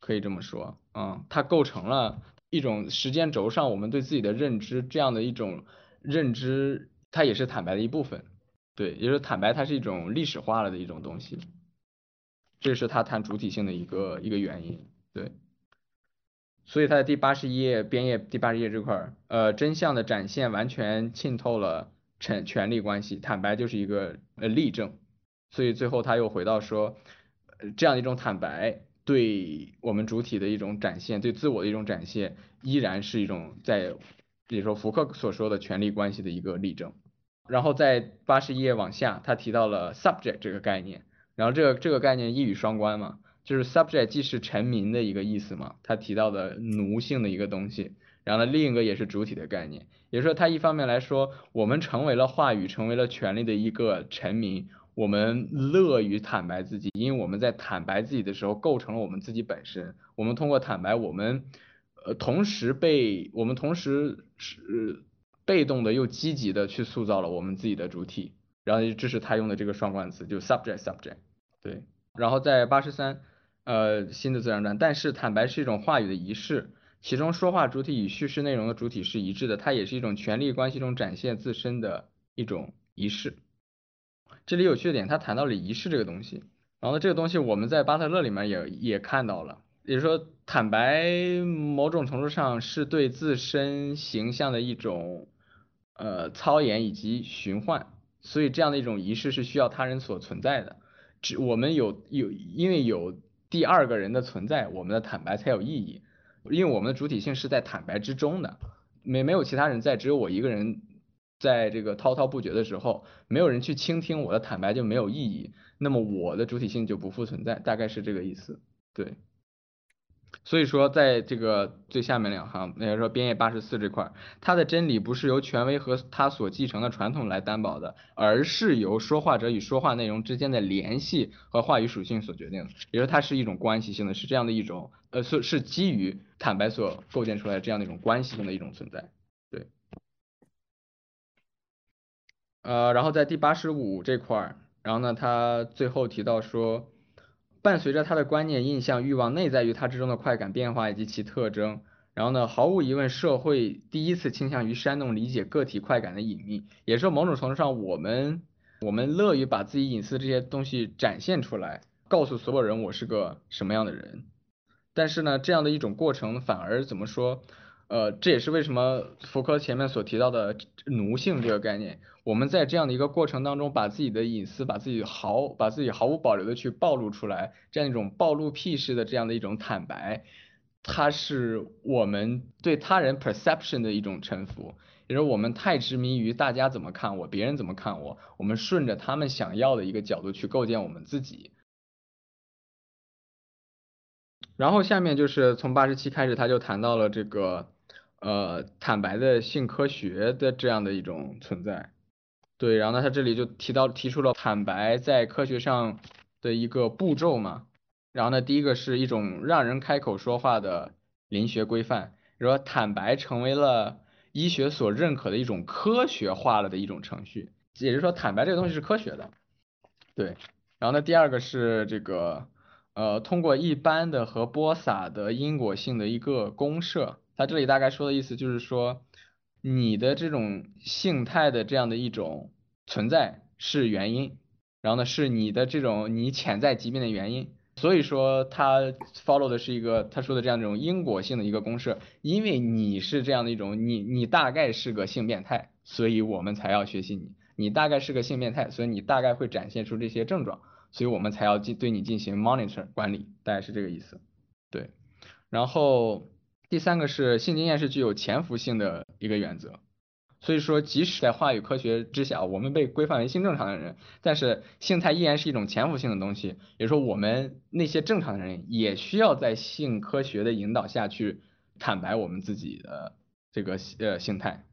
[0.00, 5.64] 可以这么说，嗯，它构成了一种时间轴上我们对自己的认知，这样的一种
[6.00, 8.24] 认知，它也是坦白的一部分，
[8.76, 11.40] 对，也就是坦白，它是一种历史化了的一种东西，
[12.60, 15.32] 这是他谈主体性的一个一个原因，对，
[16.64, 21.90] 所以他在第八十一页编页第八十页这块儿，呃，真相的展现完全浸透了
[22.20, 24.96] 权权力关系，坦白就是一个呃例证，
[25.50, 26.96] 所以最后他又回到说，
[27.58, 28.82] 呃这样一种坦白。
[29.04, 33.92] 对我们主体的一种展现，对自我的一种展现，依然是一种在，
[34.48, 36.92] 比如说福克所说的权力关系的一个例证。
[37.46, 41.04] 然后在八十页往下，他提到了 subject 这个概念，
[41.36, 47.92] 然后这个这个概念一语双关嘛，就是 subject 既是臣民的一个意思嘛，他提到的奴性的一个东西，
[48.24, 54.70] 然后呢另一个也是主体的概念，也就是说他一方面来说，我们成为了话语，成为了权力的一个臣民。
[54.94, 59.94] 我们乐于坦白自己，因为我们在坦白自己的时候，构成了我们自己本身。
[60.14, 61.44] 我们通过坦白，我们
[62.04, 65.02] 呃同时被我们同时是
[65.44, 68.32] 被动的又积极的去塑造了我们自己的主体。
[68.62, 71.16] 然后这是他用的这个双关词，就 subject subject。
[71.62, 71.82] 对。
[72.16, 73.20] 然后在八十三，
[73.64, 76.70] 呃新的自然段，但是坦白是一种话语的仪式，
[77.02, 83.36] 其中说话主体与叙事内容的主体是一致的，它也是一种权力关系中展现自身的一种仪式。
[84.46, 86.44] 这里有趣的点，他谈到了仪式这个东西，
[86.80, 91.06] 然后，这个东西我们在巴特勒里面也也看到了，也就是说，坦白
[91.40, 95.28] 某种程度上是对自身形象的一种
[95.94, 97.86] 呃操演以及循环，
[98.20, 100.76] 所以这样的一种仪式是需要他人所存在的，
[101.22, 103.16] 只我们有有因为有
[103.48, 106.02] 第二个人的存在，我们的坦白才有意义，
[106.50, 108.58] 因为我们的主体性是在坦白之中的，
[109.02, 110.82] 没没有其他人在，只有我一个人。
[111.38, 118.60] 在这个滔滔不绝的时候，没有人去倾听我的坦白就没有意义，那么我的主体性就不复存在，大概是这个意思。
[118.94, 119.16] 对，
[120.44, 139.10] 所以说在这个最下面两行，也就是说编页八十四这块，它的真理不是由权威和他所继承的传统来担保的，而是由说话者与说话内容之间的联系和话语属性所决定的，也就是它是一种关系性的，是这样的一种，呃，是是基于坦白所构建出来这样的一种关系性的一种存在。
[142.64, 146.88] 呃，然后在第八十五这块儿，然后呢，他最后提到说，
[147.60, 151.82] 伴随着他的观念、印象、欲望内在于他之中的快感变化以及其特征，
[152.14, 158.40] 然后呢，毫无疑问，社会第一次倾向于煽动理解个体快感的隐秘，也是某种程度上，我们
[158.80, 164.24] 我们乐于把自己隐私这些东西展现出来，告诉所有人我是个什么样的人，
[164.94, 167.42] 但是呢，这样的一种过程反而怎么说？
[167.94, 180.24] 呃，这也是为什么福柯前面所提到的奴性这个概念，我们在这样的一个过程当中，把自己的隐私，把自己毫把自己毫无保留的去暴露出来，这样一种暴露癖式的这样的一种坦白，
[180.82, 184.74] 它是我们对他人 perception 的一种臣服，
[185.06, 191.52] 也就是我们太执迷于大家怎么看我，别人怎么看我，我们顺着他们想要的一个角度去构建我们自己。
[194.56, 197.70] 然后下面就是从八十七开始，他就谈到了这个。
[198.24, 201.90] 呃，坦白的性科学的这样的一种存在，
[202.56, 205.98] 对，然后呢，他这里就提到提出了坦白在科学上
[206.40, 207.66] 的一个步骤嘛，
[208.12, 210.94] 然后呢，第一个是一种让人开口说话的
[211.28, 214.00] 临学规范，说坦白成为了
[214.32, 219.32] 医学所认可的一种科学化了的一种程序，也就是说坦白这个东西是科学的，
[220.14, 220.28] 对，
[220.78, 222.48] 然后呢，第二个是这个
[222.94, 227.18] 呃，通过一般的和播撒的因果性的一个公设。
[227.36, 229.02] 他这里大概说的意思就是说，
[229.60, 232.52] 你的这种性态的这样的一种
[232.86, 234.38] 存在是原因，
[234.80, 237.52] 然后呢是你的这种你潜在疾病的原因。
[237.76, 238.80] 所以说他
[239.26, 247.32] follow 的是一个他说的这样一种因果性的一个公式，因为你是这样的一种你你大概是个性变态，所以我们才要学习你。
[247.56, 250.60] 你大概是个性变态，所以你大概会展现出这些症状，
[250.92, 254.20] 所以我们才要进对你进行 monitor 管理，大概是这个意思。
[254.70, 254.90] 对，
[255.50, 256.28] 然后
[256.74, 259.78] 第三个是性经验是具有潜伏性的一个原则。
[260.40, 266.56] 所以说，即使在话语科学之下，我们被规范为性正常的人，但是性态依然是一种潜伏性的东西。
[266.78, 271.42] 也就是说，我们那些正常的人也需要在性科学的引导下去
[271.78, 273.14] 坦白我们自己的
[273.52, 274.64] 这个呃性态。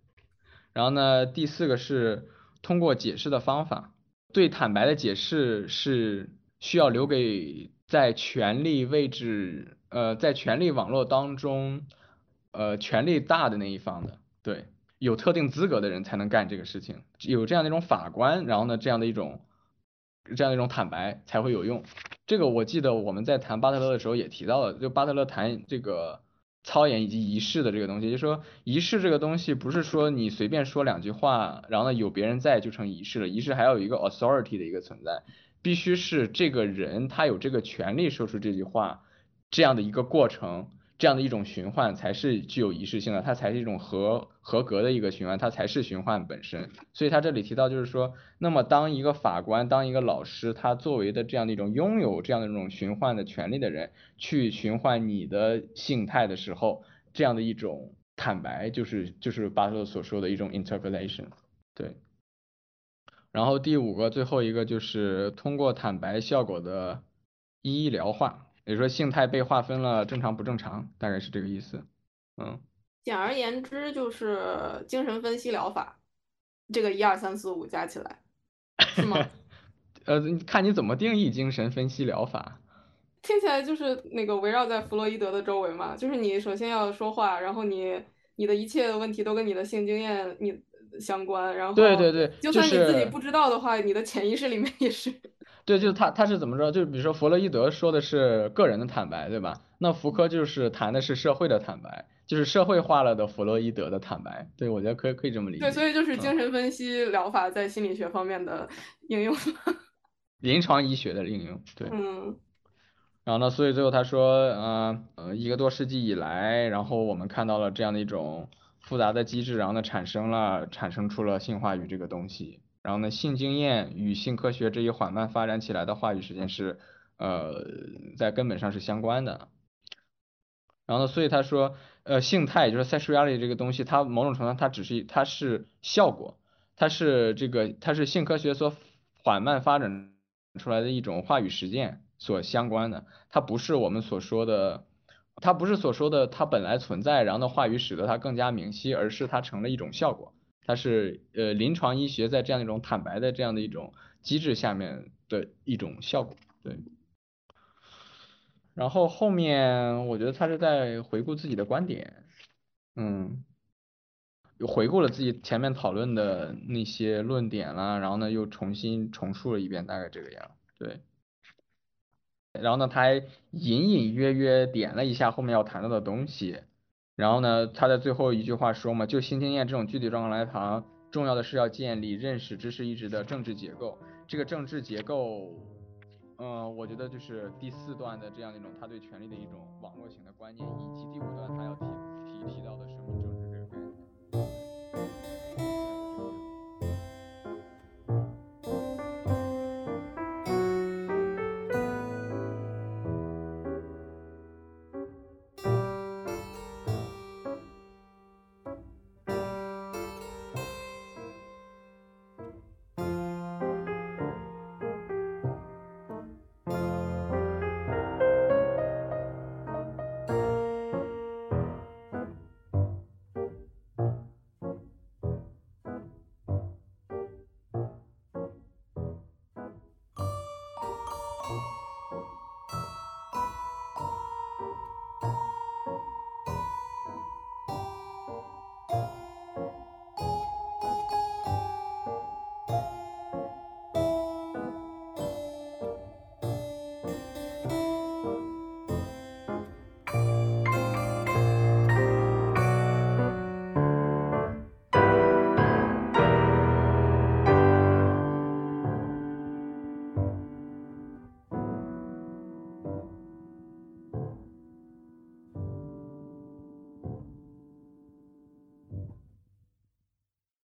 [0.74, 2.30] 然后呢，第四个是
[2.64, 3.93] 通过解释的方法，
[4.34, 11.83] 对坦白的解释是需要留给在权力位置呃在权力网络当中
[12.51, 14.65] 呃权力大的那一方的，对。
[14.97, 19.41] 有特定资格的人才能干这个事情，有这样的一种法官，然后呢，这样的一种
[20.35, 21.83] 这样的一种坦白才会有用。
[22.27, 26.21] 这个我记得我们在谈巴特勒的时候也提到了，就巴特勒谈这个
[26.63, 35.23] 操演以及仪式的这个东西，就说仪式这个东西不是说你随便说两句话，然后呢有别人在就成仪式了，仪式还要有一个 authority 的一个存在，
[35.63, 39.01] 必须是这个人他有这个权利说出这句话
[39.52, 40.72] 这样的一个过程。
[40.97, 46.70] 这样的一种循环才是具有仪式性的，它才是一种合合格的一个循环，它才是循环本身。
[46.93, 53.89] 所以他这里提到就是说，那么当一个法官，当一个老师，他作为的这样的一种拥有这样的一种循环的权利的人，
[54.20, 56.84] 去循环你的性态的时候，
[57.14, 61.30] 这样的一种坦白，就是就是巴特勒所说的一种 interpolation。
[61.74, 61.95] 对。
[63.32, 67.02] 然后第五个最后一个就是通过坦白效果的
[67.64, 68.51] 医疗化。
[68.66, 71.84] 也说性态被划分了正常不正常，大概是这个意思。
[72.38, 72.59] 嗯，
[73.03, 75.99] 简而言之就是精神分析疗法，
[76.74, 78.20] 这个一二三四五加起来
[78.80, 79.18] 是吗？
[80.05, 82.59] 呃，看你怎么定义精神分析疗法。
[83.22, 88.01] 听起来就是那个围绕在弗洛伊德的周围嘛，就是你首先要说话，然后你
[88.36, 90.59] 你的一切的问题都跟你的性经验你
[90.99, 95.14] 相关，然后对对对，就算你自己不知道的话，你的潜意识里面也是。
[95.66, 96.72] 对，就是他，他是怎么说？
[96.72, 99.62] 就是比如说弗洛伊德说的是个人的坦白，对吧？
[99.78, 104.49] 那福柯就是谈的是社会的坦白，就是社会化了的弗洛伊德的坦白。
[104.57, 105.66] 对，我觉得可以可以这么理解。
[105.66, 108.68] 对，所以就是精神分析疗法在心理学方面的
[109.09, 109.36] 应用。
[110.41, 111.88] 临床医学的应用，对。
[111.91, 112.36] 嗯。
[113.24, 118.49] 然后呢，所以最后他说，呃呃，一个多世纪以来，然后我们看到了这样的一种
[118.80, 122.62] 复杂的机制，然后呢，产生了产生出了性话语这个东西。
[122.84, 126.79] 然后呢，性经验与性科学这一缓慢发展起来的话语时间是，
[127.17, 127.65] 呃，
[128.17, 129.49] 在根本上是相关的。
[130.88, 136.39] 然后呢，所以他说，呃，性态就是 sexuality 这个东西，它某种程度上它只是它是效果，
[136.75, 138.75] 它是这个它是性科学所
[139.23, 140.11] 缓慢发展
[140.59, 144.86] 出来的一种话语实践所相关的，它不是我们所说的，
[145.36, 150.34] 它不是所说的它本来存在，然后呢话语使得它更加明晰，而是它成了一种效果。
[150.66, 156.78] 它是呃临床医学在这样一种坦白的这样的一种机制下面的一种效果，对。
[158.74, 162.24] 然后后面我觉得他是在回顾自己的观点，
[162.95, 163.43] 嗯，
[164.57, 171.01] 又回顾了自己前面讨论的那些论点啦，然后呢又重新重述了一遍，大概这个样，对。
[172.53, 173.16] 然后呢他还
[173.51, 176.62] 隐隐约约点了一下后面要谈到的东西。
[177.22, 183.95] 然后呢，他在最后一句话说嘛，就新经验这种具体状况来谈，重要的是要建立认识知识意志的政治结构。
[184.26, 185.53] 这个政治结构，
[186.39, 191.86] 嗯，我觉得就是第四段的这样一种他对权力的一种网络型的观念，以及第五段他要提
[192.26, 193.30] 提提到的什么政